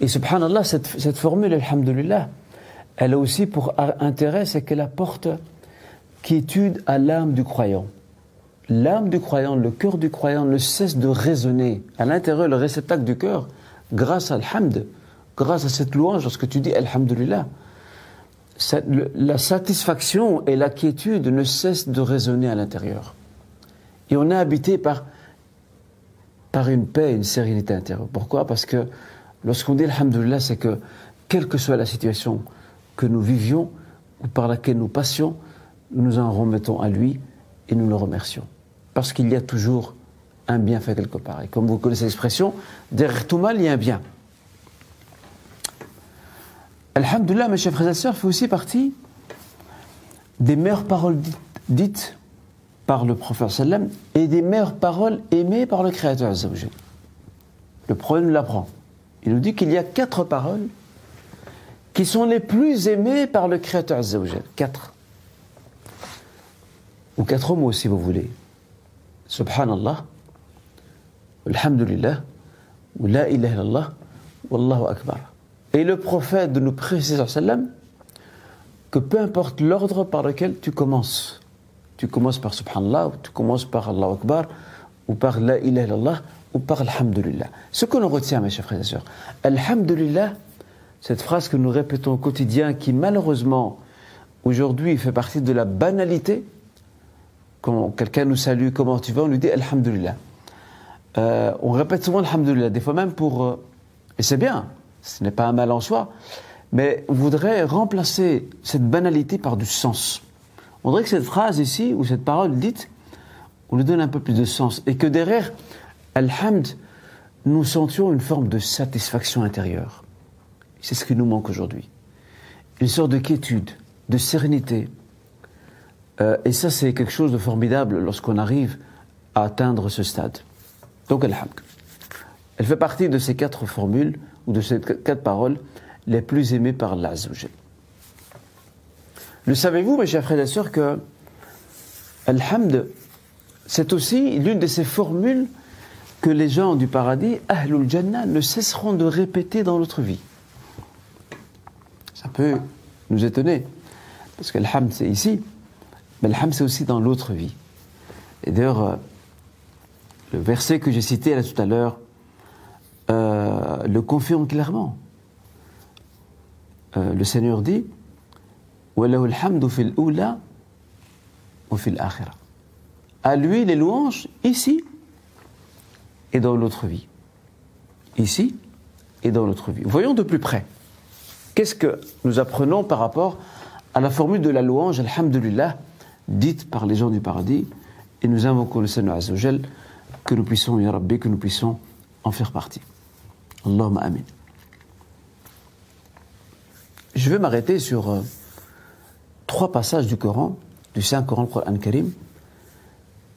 Et 0.00 0.08
subhanallah, 0.08 0.64
cette, 0.64 0.86
cette 0.86 1.16
formule 1.16 1.54
Alhamdulillah, 1.54 2.28
elle 2.96 3.14
a 3.14 3.18
aussi 3.18 3.46
pour 3.46 3.74
intérêt, 3.78 4.46
c'est 4.46 4.62
qu'elle 4.62 4.80
apporte 4.80 5.28
quiétude 6.22 6.82
à 6.86 6.98
l'âme 6.98 7.34
du 7.34 7.44
croyant 7.44 7.86
l'âme 8.68 9.08
du 9.10 9.20
croyant, 9.20 9.56
le 9.56 9.70
cœur 9.70 9.98
du 9.98 10.10
croyant 10.10 10.44
ne 10.44 10.58
cesse 10.58 10.96
de 10.96 11.08
résonner 11.08 11.82
à 11.98 12.04
l'intérieur, 12.04 12.48
le 12.48 12.56
réceptacle 12.56 13.04
du 13.04 13.16
cœur, 13.16 13.48
grâce 13.92 14.30
à 14.30 14.38
l'hamd, 14.38 14.86
grâce 15.36 15.64
à 15.64 15.68
cette 15.68 15.94
louange, 15.94 16.22
lorsque 16.22 16.48
tu 16.48 16.60
dis 16.60 16.72
Alhamdulillah. 16.72 17.46
La 19.14 19.38
satisfaction 19.38 20.44
et 20.46 20.56
la 20.56 20.70
quiétude 20.70 21.26
ne 21.26 21.44
cessent 21.44 21.88
de 21.88 22.00
résonner 22.00 22.48
à 22.48 22.54
l'intérieur. 22.54 23.14
Et 24.10 24.16
on 24.16 24.30
est 24.30 24.36
habité 24.36 24.78
par, 24.78 25.04
par 26.52 26.68
une 26.68 26.86
paix, 26.86 27.14
une 27.14 27.24
sérénité 27.24 27.74
intérieure. 27.74 28.08
Pourquoi? 28.12 28.46
Parce 28.46 28.64
que 28.64 28.86
lorsqu'on 29.44 29.74
dit 29.74 29.84
Alhamdulillah, 29.84 30.40
c'est 30.40 30.56
que 30.56 30.78
quelle 31.28 31.48
que 31.48 31.58
soit 31.58 31.76
la 31.76 31.86
situation 31.86 32.42
que 32.96 33.06
nous 33.06 33.20
vivions 33.20 33.70
ou 34.22 34.28
par 34.28 34.46
laquelle 34.46 34.78
nous 34.78 34.88
passions, 34.88 35.36
nous 35.90 36.18
en 36.18 36.30
remettons 36.30 36.80
à 36.80 36.88
lui 36.88 37.18
et 37.68 37.74
nous 37.74 37.88
le 37.88 37.96
remercions 37.96 38.44
parce 38.94 39.12
qu'il 39.12 39.28
y 39.28 39.36
a 39.36 39.40
toujours 39.40 39.94
un 40.46 40.58
bienfait 40.58 40.94
quelque 40.94 41.18
part. 41.18 41.42
Et 41.42 41.48
comme 41.48 41.66
vous 41.66 41.78
connaissez 41.78 42.04
l'expression, 42.04 42.54
derrière 42.92 43.26
tout 43.26 43.38
mal, 43.38 43.56
il 43.56 43.64
y 43.64 43.68
a 43.68 43.72
un 43.72 43.76
bien. 43.76 44.00
Alhamdulillah, 46.94 47.48
mes 47.48 47.56
chers 47.56 47.72
frères 47.72 47.88
et 47.88 47.94
sœurs, 47.94 48.16
fait 48.16 48.26
aussi 48.26 48.46
partie 48.46 48.94
des 50.38 50.56
meilleures 50.56 50.84
paroles 50.84 51.18
dites 51.68 52.16
par 52.86 53.04
le 53.04 53.14
prophète 53.16 53.50
sallam 53.50 53.88
et 54.14 54.28
des 54.28 54.42
meilleures 54.42 54.74
paroles 54.74 55.20
aimées 55.30 55.66
par 55.66 55.82
le 55.82 55.90
Créateur. 55.90 56.32
Le 57.88 58.20
nous 58.20 58.30
l'apprend. 58.30 58.68
Il 59.24 59.32
nous 59.32 59.40
dit 59.40 59.54
qu'il 59.54 59.70
y 59.70 59.78
a 59.78 59.82
quatre 59.82 60.24
paroles 60.24 60.68
qui 61.94 62.04
sont 62.04 62.24
les 62.24 62.40
plus 62.40 62.88
aimées 62.88 63.26
par 63.26 63.48
le 63.48 63.58
Créateur. 63.58 64.00
Quatre. 64.54 64.92
Ou 67.16 67.24
quatre 67.24 67.56
mots 67.56 67.72
si 67.72 67.88
vous 67.88 67.98
voulez. 67.98 68.30
Subhanallah, 69.26 70.04
Alhamdulillah, 71.46 72.22
ou 72.98 73.06
La 73.06 73.28
ilaha 73.28 73.54
illallah, 73.54 73.92
Wallahu 74.50 74.86
Akbar. 74.88 75.33
Et 75.74 75.82
le 75.82 75.98
prophète 75.98 76.52
de 76.52 76.60
nous 76.60 76.72
préciser, 76.72 77.24
sallam, 77.26 77.68
que 78.92 79.00
peu 79.00 79.18
importe 79.18 79.60
l'ordre 79.60 80.04
par 80.04 80.22
lequel 80.22 80.54
tu 80.60 80.70
commences, 80.70 81.40
tu 81.96 82.06
commences 82.06 82.38
par 82.38 82.54
Subhanallah, 82.54 83.08
ou 83.08 83.12
tu 83.20 83.32
commences 83.32 83.64
par 83.64 83.88
Allah 83.88 84.06
Akbar, 84.12 84.44
ou 85.08 85.14
par 85.14 85.40
La 85.40 85.58
ilaha 85.58 85.86
illallah, 85.86 86.22
ou 86.54 86.60
par 86.60 86.80
Alhamdulillah. 86.80 87.48
Ce 87.72 87.86
que 87.86 87.98
l'on 87.98 88.08
retient, 88.08 88.40
mes 88.40 88.50
chers 88.50 88.64
frères 88.64 88.78
et 88.78 88.84
sœurs, 88.84 89.04
Alhamdulillah, 89.42 90.34
cette 91.00 91.20
phrase 91.20 91.48
que 91.48 91.56
nous 91.56 91.70
répétons 91.70 92.12
au 92.12 92.16
quotidien, 92.18 92.72
qui 92.72 92.92
malheureusement, 92.92 93.80
aujourd'hui, 94.44 94.96
fait 94.96 95.10
partie 95.10 95.40
de 95.40 95.52
la 95.52 95.64
banalité, 95.64 96.44
quand 97.62 97.90
quelqu'un 97.90 98.26
nous 98.26 98.36
salue, 98.36 98.68
comment 98.72 99.00
tu 99.00 99.10
vas, 99.10 99.22
on 99.22 99.26
lui 99.26 99.40
dit 99.40 99.50
Alhamdulillah. 99.50 100.14
Euh, 101.18 101.52
on 101.62 101.72
répète 101.72 102.04
souvent 102.04 102.20
Alhamdulillah, 102.20 102.70
des 102.70 102.80
fois 102.80 102.94
même 102.94 103.10
pour... 103.10 103.44
Euh, 103.44 103.64
et 104.18 104.22
c'est 104.22 104.36
bien, 104.36 104.66
ce 105.04 105.22
n'est 105.22 105.30
pas 105.30 105.46
un 105.46 105.52
mal 105.52 105.70
en 105.70 105.80
soi, 105.80 106.12
mais 106.72 107.04
on 107.08 107.12
voudrait 107.12 107.62
remplacer 107.62 108.48
cette 108.62 108.88
banalité 108.88 109.38
par 109.38 109.56
du 109.56 109.66
sens. 109.66 110.22
On 110.82 110.90
dirait 110.90 111.02
que 111.02 111.08
cette 111.08 111.24
phrase 111.24 111.58
ici, 111.58 111.94
ou 111.94 112.04
cette 112.04 112.24
parole 112.24 112.56
dite, 112.56 112.90
on 113.70 113.76
lui 113.76 113.84
donne 113.84 114.00
un 114.00 114.08
peu 114.08 114.20
plus 114.20 114.34
de 114.34 114.44
sens. 114.44 114.82
Et 114.86 114.96
que 114.96 115.06
derrière 115.06 115.52
Alhamd, 116.14 116.66
nous 117.44 117.64
sentions 117.64 118.12
une 118.12 118.20
forme 118.20 118.48
de 118.48 118.58
satisfaction 118.58 119.42
intérieure. 119.42 120.04
C'est 120.80 120.94
ce 120.94 121.04
qui 121.04 121.14
nous 121.14 121.26
manque 121.26 121.48
aujourd'hui. 121.48 121.88
Une 122.80 122.88
sorte 122.88 123.10
de 123.10 123.18
quiétude, 123.18 123.70
de 124.08 124.18
sérénité. 124.18 124.88
Euh, 126.20 126.36
et 126.44 126.52
ça, 126.52 126.70
c'est 126.70 126.94
quelque 126.94 127.12
chose 127.12 127.32
de 127.32 127.38
formidable 127.38 127.98
lorsqu'on 127.98 128.38
arrive 128.38 128.78
à 129.34 129.44
atteindre 129.44 129.88
ce 129.90 130.02
stade. 130.02 130.38
Donc, 131.08 131.24
Alhamd. 131.24 131.50
Elle 132.56 132.66
fait 132.66 132.76
partie 132.76 133.08
de 133.08 133.18
ces 133.18 133.34
quatre 133.34 133.66
formules, 133.66 134.18
ou 134.46 134.52
de 134.52 134.60
ces 134.60 134.80
quatre 134.80 135.22
paroles, 135.22 135.58
les 136.06 136.22
plus 136.22 136.54
aimées 136.54 136.72
par 136.72 136.92
Allah 136.92 137.14
Le 139.46 139.54
savez-vous, 139.54 139.96
mes 139.96 140.06
chers 140.06 140.24
frères 140.24 140.38
et 140.38 140.46
sœurs, 140.46 140.70
que 140.70 140.98
Alhamd, 142.26 142.86
c'est 143.66 143.92
aussi 143.92 144.38
l'une 144.38 144.58
de 144.58 144.66
ces 144.66 144.84
formules 144.84 145.46
que 146.20 146.30
les 146.30 146.48
gens 146.48 146.74
du 146.74 146.86
paradis, 146.86 147.36
Ahlul 147.48 147.88
Jannah, 147.88 148.26
ne 148.26 148.40
cesseront 148.40 148.94
de 148.94 149.04
répéter 149.04 149.62
dans 149.62 149.78
notre 149.78 150.00
vie? 150.00 150.20
Ça 152.14 152.28
peut 152.28 152.56
nous 153.10 153.24
étonner, 153.24 153.64
parce 154.36 154.50
que 154.50 154.58
l'Hamd 154.58 154.92
c'est 154.92 155.08
ici, 155.08 155.42
mais 156.22 156.30
l'Hamd 156.30 156.54
c'est 156.54 156.64
aussi 156.64 156.84
dans 156.84 157.00
l'autre 157.00 157.32
vie. 157.32 157.54
Et 158.44 158.50
d'ailleurs, 158.50 158.82
euh, 158.82 158.96
le 160.32 160.38
verset 160.38 160.80
que 160.80 160.90
j'ai 160.90 161.02
cité 161.02 161.34
là 161.34 161.42
tout 161.42 161.60
à 161.60 161.66
l'heure 161.66 161.98
euh, 163.10 163.82
le 163.86 164.02
confirme 164.02 164.46
clairement. 164.46 164.96
Euh, 166.96 167.12
le 167.12 167.24
Seigneur 167.24 167.62
dit 167.62 167.84
À 173.22 173.36
lui 173.36 173.64
les 173.64 173.74
louanges 173.74 174.28
ici 174.44 174.84
et 176.32 176.40
dans 176.40 176.56
l'autre 176.56 176.86
vie. 176.86 177.06
Ici 178.16 178.54
et 179.22 179.30
dans 179.30 179.46
l'autre 179.46 179.70
vie. 179.70 179.82
Voyons 179.84 180.14
de 180.14 180.22
plus 180.22 180.38
près. 180.38 180.64
Qu'est-ce 181.54 181.74
que 181.74 182.00
nous 182.24 182.38
apprenons 182.38 182.84
par 182.84 182.98
rapport 182.98 183.38
à 183.94 184.00
la 184.00 184.10
formule 184.10 184.40
de 184.40 184.50
la 184.50 184.62
louange, 184.62 185.00
Alhamdulillah, 185.00 185.78
dite 186.28 186.68
par 186.70 186.86
les 186.86 186.96
gens 186.96 187.10
du 187.10 187.20
paradis, 187.20 187.66
et 188.22 188.28
nous 188.28 188.46
invoquons 188.46 188.80
le 188.80 188.86
Seigneur 188.86 189.16
Azzawajal, 189.16 189.60
que 190.24 190.34
nous 190.34 190.42
puissions, 190.42 190.80
Ya 190.80 190.90
Rabbi, 190.90 191.18
que 191.18 191.28
nous 191.28 191.36
puissions 191.36 191.78
en 192.24 192.30
faire 192.30 192.50
partie. 192.50 192.80
Allahumma 193.64 194.00
amin. 194.00 194.20
Je 197.14 197.30
vais 197.30 197.38
m'arrêter 197.38 197.78
sur 197.78 198.10
euh, 198.10 198.20
trois 199.46 199.70
passages 199.70 200.06
du 200.06 200.16
Coran, 200.16 200.56
du 200.94 201.02
Saint-Coran, 201.02 201.42
le 201.42 201.48
Coran 201.48 201.76
Karim, 201.76 202.12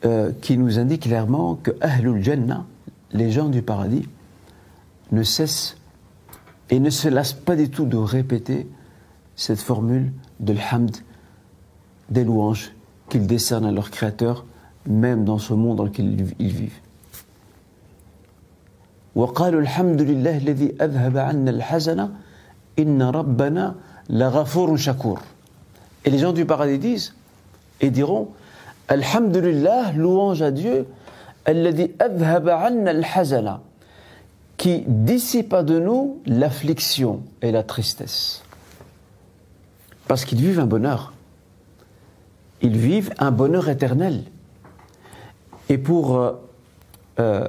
euh, 0.05 0.31
qui 0.41 0.57
nous 0.57 0.79
indiquent 0.79 1.03
clairement 1.03 1.55
que 1.55 1.72
Ahlul 1.81 2.24
Jannah, 2.24 2.65
les 3.12 3.31
gens 3.31 3.50
du 3.50 3.62
paradis, 3.62 4.07
ne 5.12 5.24
cessent 5.24 5.77
et 6.69 6.79
ne 6.79 6.89
se 6.89 7.07
lassent 7.07 7.34
pas 7.34 7.55
du 7.55 7.69
tout 7.69 7.86
de 7.86 7.98
répéter 7.98 8.67
cette 9.36 9.60
formule 9.60 10.12
de 10.39 10.53
l'hamd, 10.53 10.96
des 12.10 12.24
louanges 12.24 12.74
qu'ils 13.10 13.27
décernent 13.27 13.65
à 13.65 13.72
leur 13.72 13.91
Créateur, 13.91 14.46
même 14.86 15.24
dans 15.24 15.38
ce 15.38 15.53
monde 15.53 15.77
dans 15.77 15.86
lequel 15.86 16.34
ils 16.39 16.53
vivent. 16.53 16.79
وقالوا 19.16 19.61
الحمد 19.61 20.02
لله 20.02 20.37
الذي 20.38 20.75
أذهب 20.81 21.19
عنا 21.19 21.50
الحزن 21.50 22.09
إن 22.78 23.02
ربنا 23.02 23.75
لغفور 24.11 24.76
شكور 24.76 25.21
Et 26.04 26.11
les 26.11 26.19
gens 26.19 26.33
du 26.33 26.45
paradis 26.45 26.78
disent 26.78 27.14
et 27.81 27.90
diront 27.90 28.28
Alhamdulillah, 28.88 29.92
louange 29.92 30.42
à 30.42 30.50
Dieu, 30.50 30.87
الذي 31.49 31.90
أذهب 32.00 32.49
عنا 32.49 32.90
الحزن 32.90 33.59
qui 34.62 34.85
dissipa 34.87 35.64
de 35.64 35.81
nous 35.81 36.21
l'affliction 36.25 37.23
et 37.40 37.50
la 37.50 37.64
tristesse. 37.64 38.42
Parce 40.07 40.25
qu'ils 40.25 40.38
vivent 40.38 40.61
un 40.61 40.66
bonheur. 40.66 41.12
Ils 42.61 42.76
vivent 42.76 43.12
un 43.19 43.33
bonheur 43.33 43.69
éternel. 43.69 44.23
Et 45.69 45.78
pour 45.78 46.16
euh, 46.16 46.33
euh, 47.19 47.49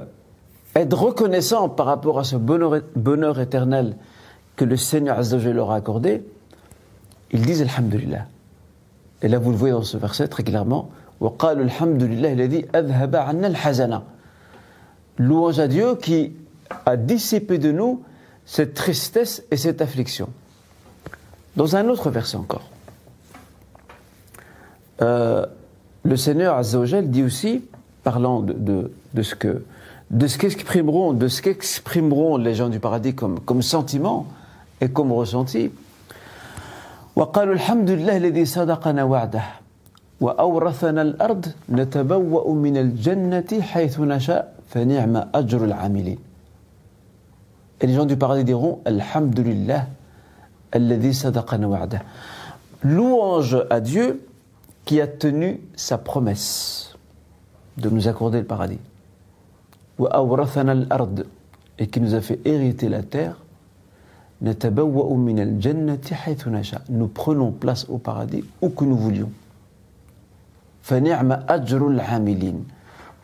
être 0.81 0.97
reconnaissant 0.97 1.69
par 1.69 1.85
rapport 1.85 2.19
à 2.19 2.23
ce 2.23 2.35
bonheur, 2.35 3.39
éternel 3.39 3.95
que 4.55 4.65
le 4.65 4.77
Seigneur 4.77 5.17
Azzawajal 5.17 5.55
leur 5.55 5.71
a 5.71 5.75
accordé, 5.75 6.23
ils 7.31 7.41
disent 7.41 7.61
Alhamdulillah. 7.61 8.25
Et 9.21 9.27
là, 9.27 9.39
vous 9.39 9.51
le 9.51 9.57
voyez 9.57 9.73
dans 9.73 9.83
ce 9.83 9.97
verset 9.97 10.27
très 10.27 10.43
clairement 10.43 10.89
Louange 15.17 15.59
à 15.59 15.67
Dieu 15.67 15.95
qui 15.95 16.33
a 16.85 16.95
dissipé 16.97 17.57
de 17.57 17.71
nous 17.71 18.03
cette 18.45 18.73
tristesse 18.73 19.43
et 19.51 19.57
cette 19.57 19.81
affliction. 19.81 20.29
Dans 21.57 21.75
un 21.75 21.89
autre 21.89 22.09
verset 22.09 22.37
encore, 22.37 22.69
euh, 25.01 25.45
le 26.03 26.15
Seigneur 26.15 26.55
Azzawajal 26.55 27.09
dit 27.09 27.23
aussi, 27.23 27.65
parlant 28.03 28.41
de 28.41 28.91
ce 29.21 29.35
que 29.35 29.63
de 30.10 30.26
ce 30.26 30.38
qu'exprimeront, 30.38 31.12
de 31.12 31.28
ce 31.28 31.42
qu'exprimeront 31.42 32.36
les 32.36 32.54
gens 32.54 32.68
du 32.68 32.80
paradis 32.80 33.14
comme, 33.14 33.40
comme 33.40 33.62
sentiment 33.62 34.26
et 34.80 34.88
comme 34.88 35.12
ressenti. 35.12 35.70
وقالوا 37.16 37.54
الحمد 37.54 37.90
لله 37.90 38.16
الذي 38.16 38.44
صدقنا 38.44 39.04
وعده 39.04 39.44
وأورثنا 40.20 41.02
الأرض 41.02 41.46
نتبوأ 41.70 42.54
من 42.54 42.76
الجنة 42.76 43.50
حيث 43.60 44.00
نشاء 44.00 44.54
فنعم 44.68 45.30
أجر 45.34 45.64
العاملين 45.64 46.18
Et 47.80 47.86
les 47.86 47.94
gens 47.94 48.06
du 48.06 48.16
paradis 48.16 48.44
diront 48.44 48.80
Alhamdulillah 48.84 49.86
alladhi 50.72 51.14
sadaqana 51.14 51.68
wa'dah. 51.68 52.00
Louange 52.82 53.58
à 53.70 53.80
Dieu 53.80 54.26
qui 54.84 55.00
a 55.00 55.06
tenu 55.06 55.60
sa 55.76 55.98
promesse 55.98 56.96
de 57.76 57.90
nous 57.90 58.08
accorder 58.08 58.38
le 58.38 58.44
paradis 58.44 58.78
et 61.77 61.87
qui 61.87 62.01
nous 62.01 62.15
a 62.15 62.21
fait 62.21 62.39
hériter 62.45 62.89
la 62.89 63.03
terre, 63.03 63.37
nous 64.41 64.53
prenons 67.07 67.51
place 67.51 67.85
au 67.89 67.97
paradis 67.97 68.43
où 68.61 68.69
que 68.69 68.85
nous 68.85 68.97
voulions. 68.97 69.31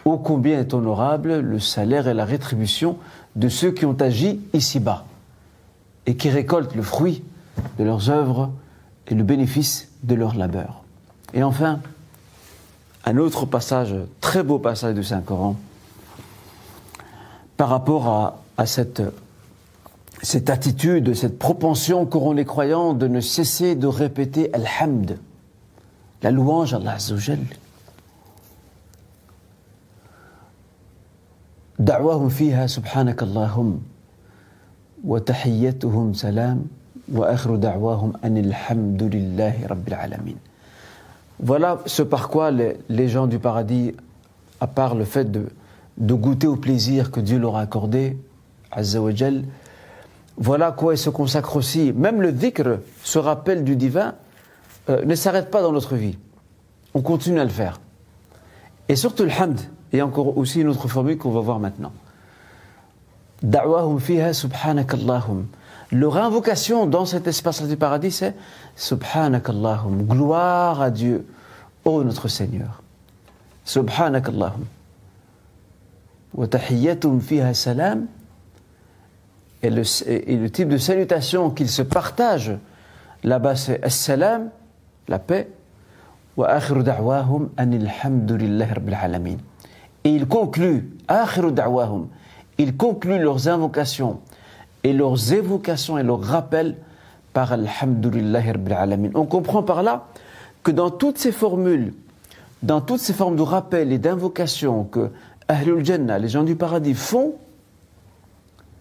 Ô 0.06 0.18
combien 0.18 0.60
est 0.60 0.74
honorable 0.74 1.40
le 1.40 1.60
salaire 1.60 2.08
et 2.08 2.14
la 2.14 2.26
rétribution 2.26 2.98
de 3.36 3.50
ceux 3.50 3.72
qui 3.72 3.86
ont 3.86 4.00
agi 4.02 4.40
ici-bas 4.54 5.06
et 6.06 6.16
qui 6.16 6.30
récoltent 6.30 6.76
le 6.76 6.84
fruit 6.84 7.24
de 7.80 7.84
leurs 7.84 8.10
œuvres 8.10 8.52
et 9.08 9.16
le 9.16 9.24
bénéfice 9.24 9.90
de 10.04 10.16
leur 10.16 10.36
labeur. 10.36 10.84
Et 11.34 11.42
enfin, 11.44 11.80
un 13.06 13.18
autre 13.18 13.46
passage, 13.46 13.96
très 14.22 14.44
beau 14.44 14.60
passage 14.60 14.94
du 14.94 15.04
Saint-Coran, 15.04 15.56
par 17.57 17.69
rapport 17.69 18.09
à, 18.57 18.67
cette, 18.67 19.03
cette 20.23 20.49
attitude, 20.51 21.15
cette 21.15 21.39
propension 21.39 22.07
qu'auront 22.07 22.33
les 22.33 22.45
croyants 22.45 22.95
de 22.95 23.07
ne 23.07 23.21
cesser 23.21 23.75
de 23.75 23.87
répéter 23.87 24.51
Alhamd, 24.55 25.19
la 26.23 26.31
louange 26.31 26.75
à 26.75 26.79
Allah 26.79 26.93
Azzawajal. 26.93 27.39
دعواهم 31.81 32.29
فيها 32.29 32.67
سبحانك 32.67 33.23
اللهم 33.23 33.81
وتحيتهم 35.05 36.13
سلام 36.13 36.65
وآخر 37.13 37.57
دعواهم 37.57 38.13
أن 38.25 38.37
الحمد 38.37 39.03
لله 39.03 39.67
رب 39.67 39.89
العالمين 39.89 40.37
Voilà 41.43 41.81
ce 41.87 42.03
par 42.03 42.29
quoi 42.29 42.51
les, 42.51 42.77
les 42.91 43.09
gens 43.09 43.27
du 43.27 43.39
paradis, 43.39 43.95
à 44.61 44.67
part 44.67 44.95
le 44.95 45.07
fait 45.07 45.33
de, 45.33 45.49
de 45.98 46.14
goûter 46.14 46.48
au 46.48 46.56
plaisir 46.56 47.12
que 47.12 47.20
Dieu 47.20 47.40
leur 47.40 47.56
a 47.56 47.62
accordé, 47.62 48.18
Azzawajal. 48.72 49.44
Voilà 50.38 50.72
quoi 50.72 50.94
il 50.94 50.98
se 50.98 51.10
consacre 51.10 51.56
aussi. 51.56 51.94
Même 51.94 52.22
le 52.22 52.32
dhikr, 52.32 52.80
ce 53.04 53.20
rappel 53.20 53.64
du 53.64 53.76
divin, 53.76 54.16
euh, 54.90 55.06
ne 55.06 55.16
s'arrête 55.16 55.50
pas 55.50 55.62
dans 55.62 55.72
notre 55.72 55.96
vie. 55.96 56.18
On 56.94 57.02
continue 57.02 57.40
à 57.40 57.44
le 57.44 57.50
faire. 57.50 57.80
Et 58.90 58.96
surtout 58.96 59.24
le 59.24 59.32
hamd, 59.32 59.60
et 59.94 60.02
encore 60.02 60.38
aussi 60.38 60.62
une 60.62 60.68
autre 60.68 60.88
formule 60.88 61.18
qu'on 61.18 61.32
va 61.32 61.40
voir 61.40 61.60
maintenant. 61.60 61.92
Da'wahum 63.42 64.00
fiha 64.00 64.34
subhanakallahum. 64.34 65.48
Leur 65.92 66.18
invocation 66.18 66.86
dans 66.88 67.06
cet 67.06 67.28
espace 67.28 67.64
du 67.64 67.78
paradis, 67.78 68.12
c'est 68.12 68.36
subhanakallahum. 68.76 70.04
Gloire 70.04 70.82
à 70.82 70.90
Dieu, 70.90 71.26
ô 71.86 72.04
notre 72.04 72.28
Seigneur. 72.28 72.82
Subhanakallahum. 73.64 74.66
Wa 76.25 76.25
tahiyyatum 76.25 76.25
fiha 76.25 76.25
salam. 76.25 76.25
Et 79.64 79.70
le, 79.70 79.82
et 80.08 80.36
le 80.38 80.50
type 80.50 80.70
de 80.70 80.78
salutation 80.78 81.50
qu'ils 81.50 81.70
se 81.70 81.82
partagent 81.82 82.58
là-bas, 83.24 83.56
c'est 83.56 83.84
Assalam, 83.84 84.50
la 85.08 85.20
paix. 85.20 85.50
Et 86.38 86.44
ils 90.10 90.28
concluent, 90.28 90.90
ils 92.58 92.78
concluent 92.78 93.20
leurs 93.20 93.48
invocations 93.48 94.20
et 94.84 94.92
leurs 94.94 95.34
évocations 95.34 95.98
et 95.98 96.04
leurs 96.04 96.22
rappels 96.22 96.76
par 97.32 97.54
Alhamdulillah 97.54 98.42
Rabbil 98.42 98.74
Alamin. 98.74 99.10
On 99.16 99.26
comprend 99.26 99.64
par 99.64 99.82
là 99.82 100.08
que 100.64 100.72
dans 100.72 100.90
toutes 100.90 101.18
ces 101.18 101.32
formules, 101.32 101.94
dans 102.64 102.82
toutes 102.82 103.00
ces 103.00 103.14
formes 103.14 103.36
de 103.36 103.42
rappel 103.42 103.92
et 103.92 103.98
d'invocation 103.98 104.84
que 104.84 105.12
Ahlul 105.48 105.86
Jannah, 105.86 106.20
les 106.20 106.30
gens 106.30 106.44
du 106.44 106.56
paradis, 106.56 106.94
font, 106.94 107.36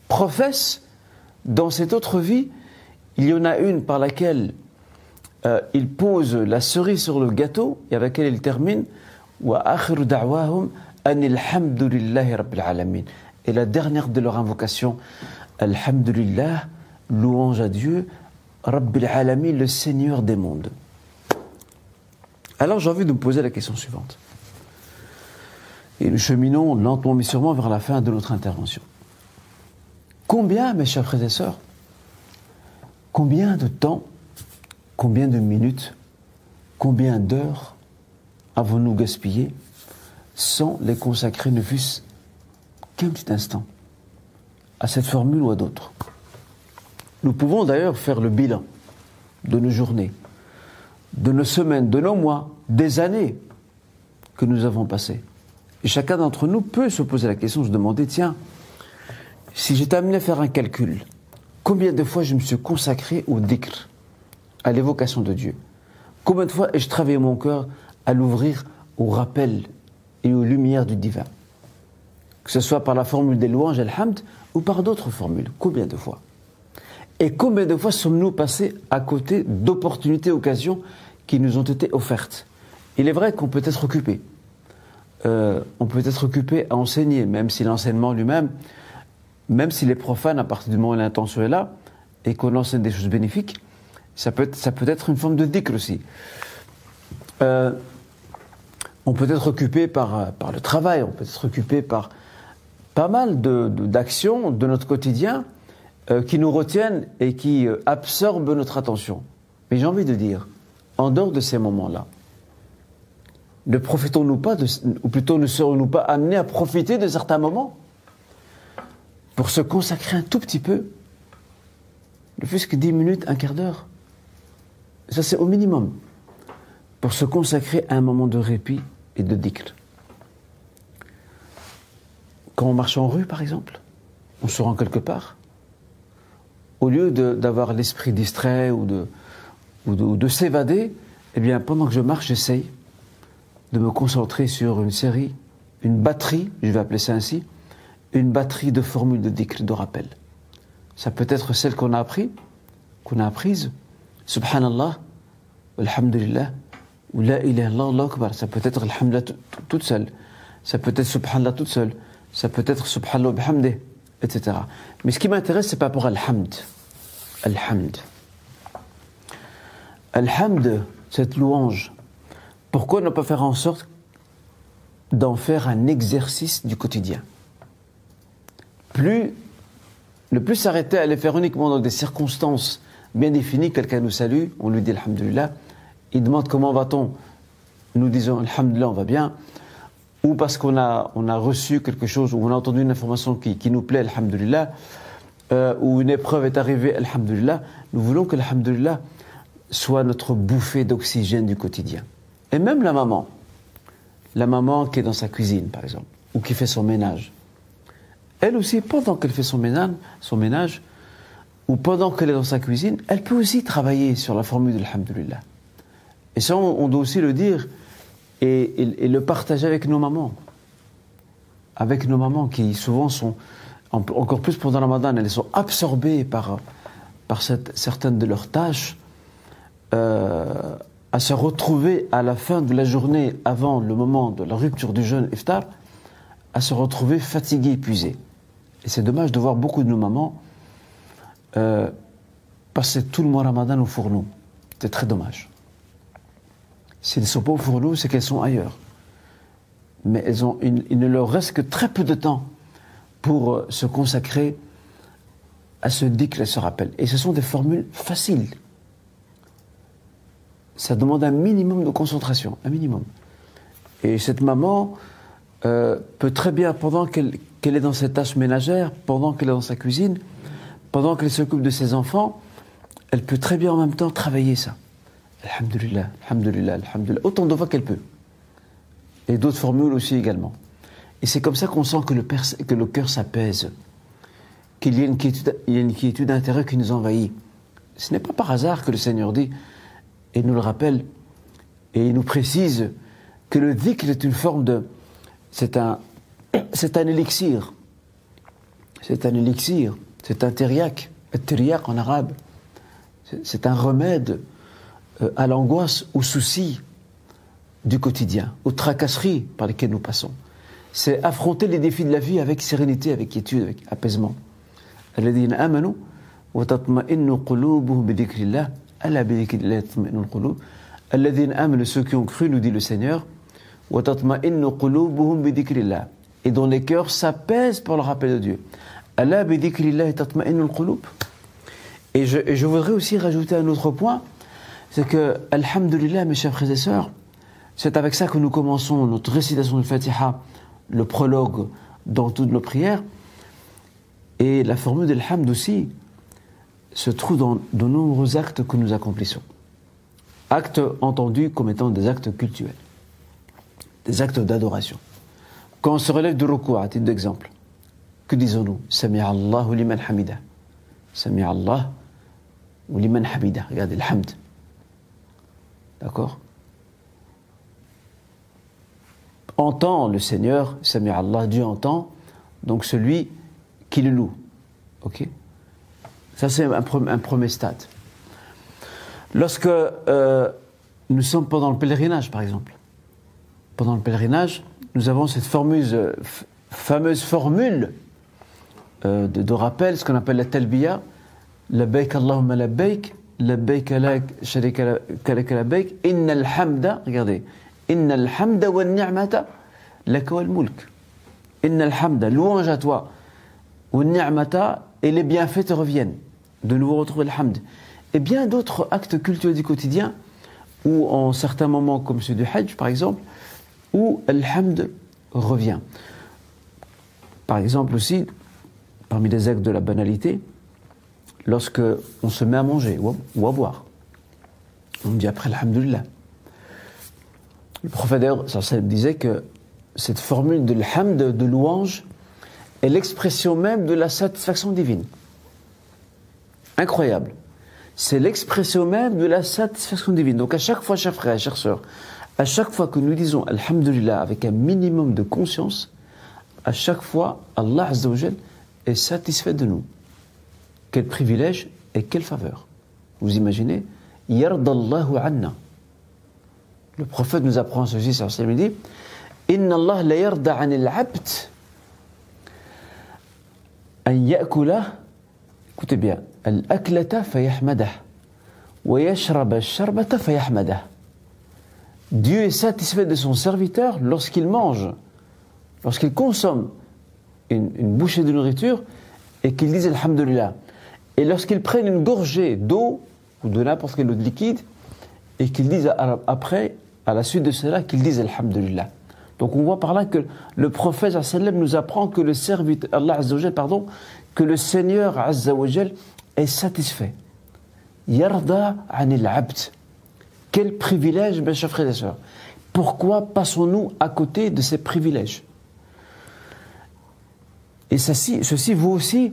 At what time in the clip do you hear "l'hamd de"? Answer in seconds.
430.75-431.45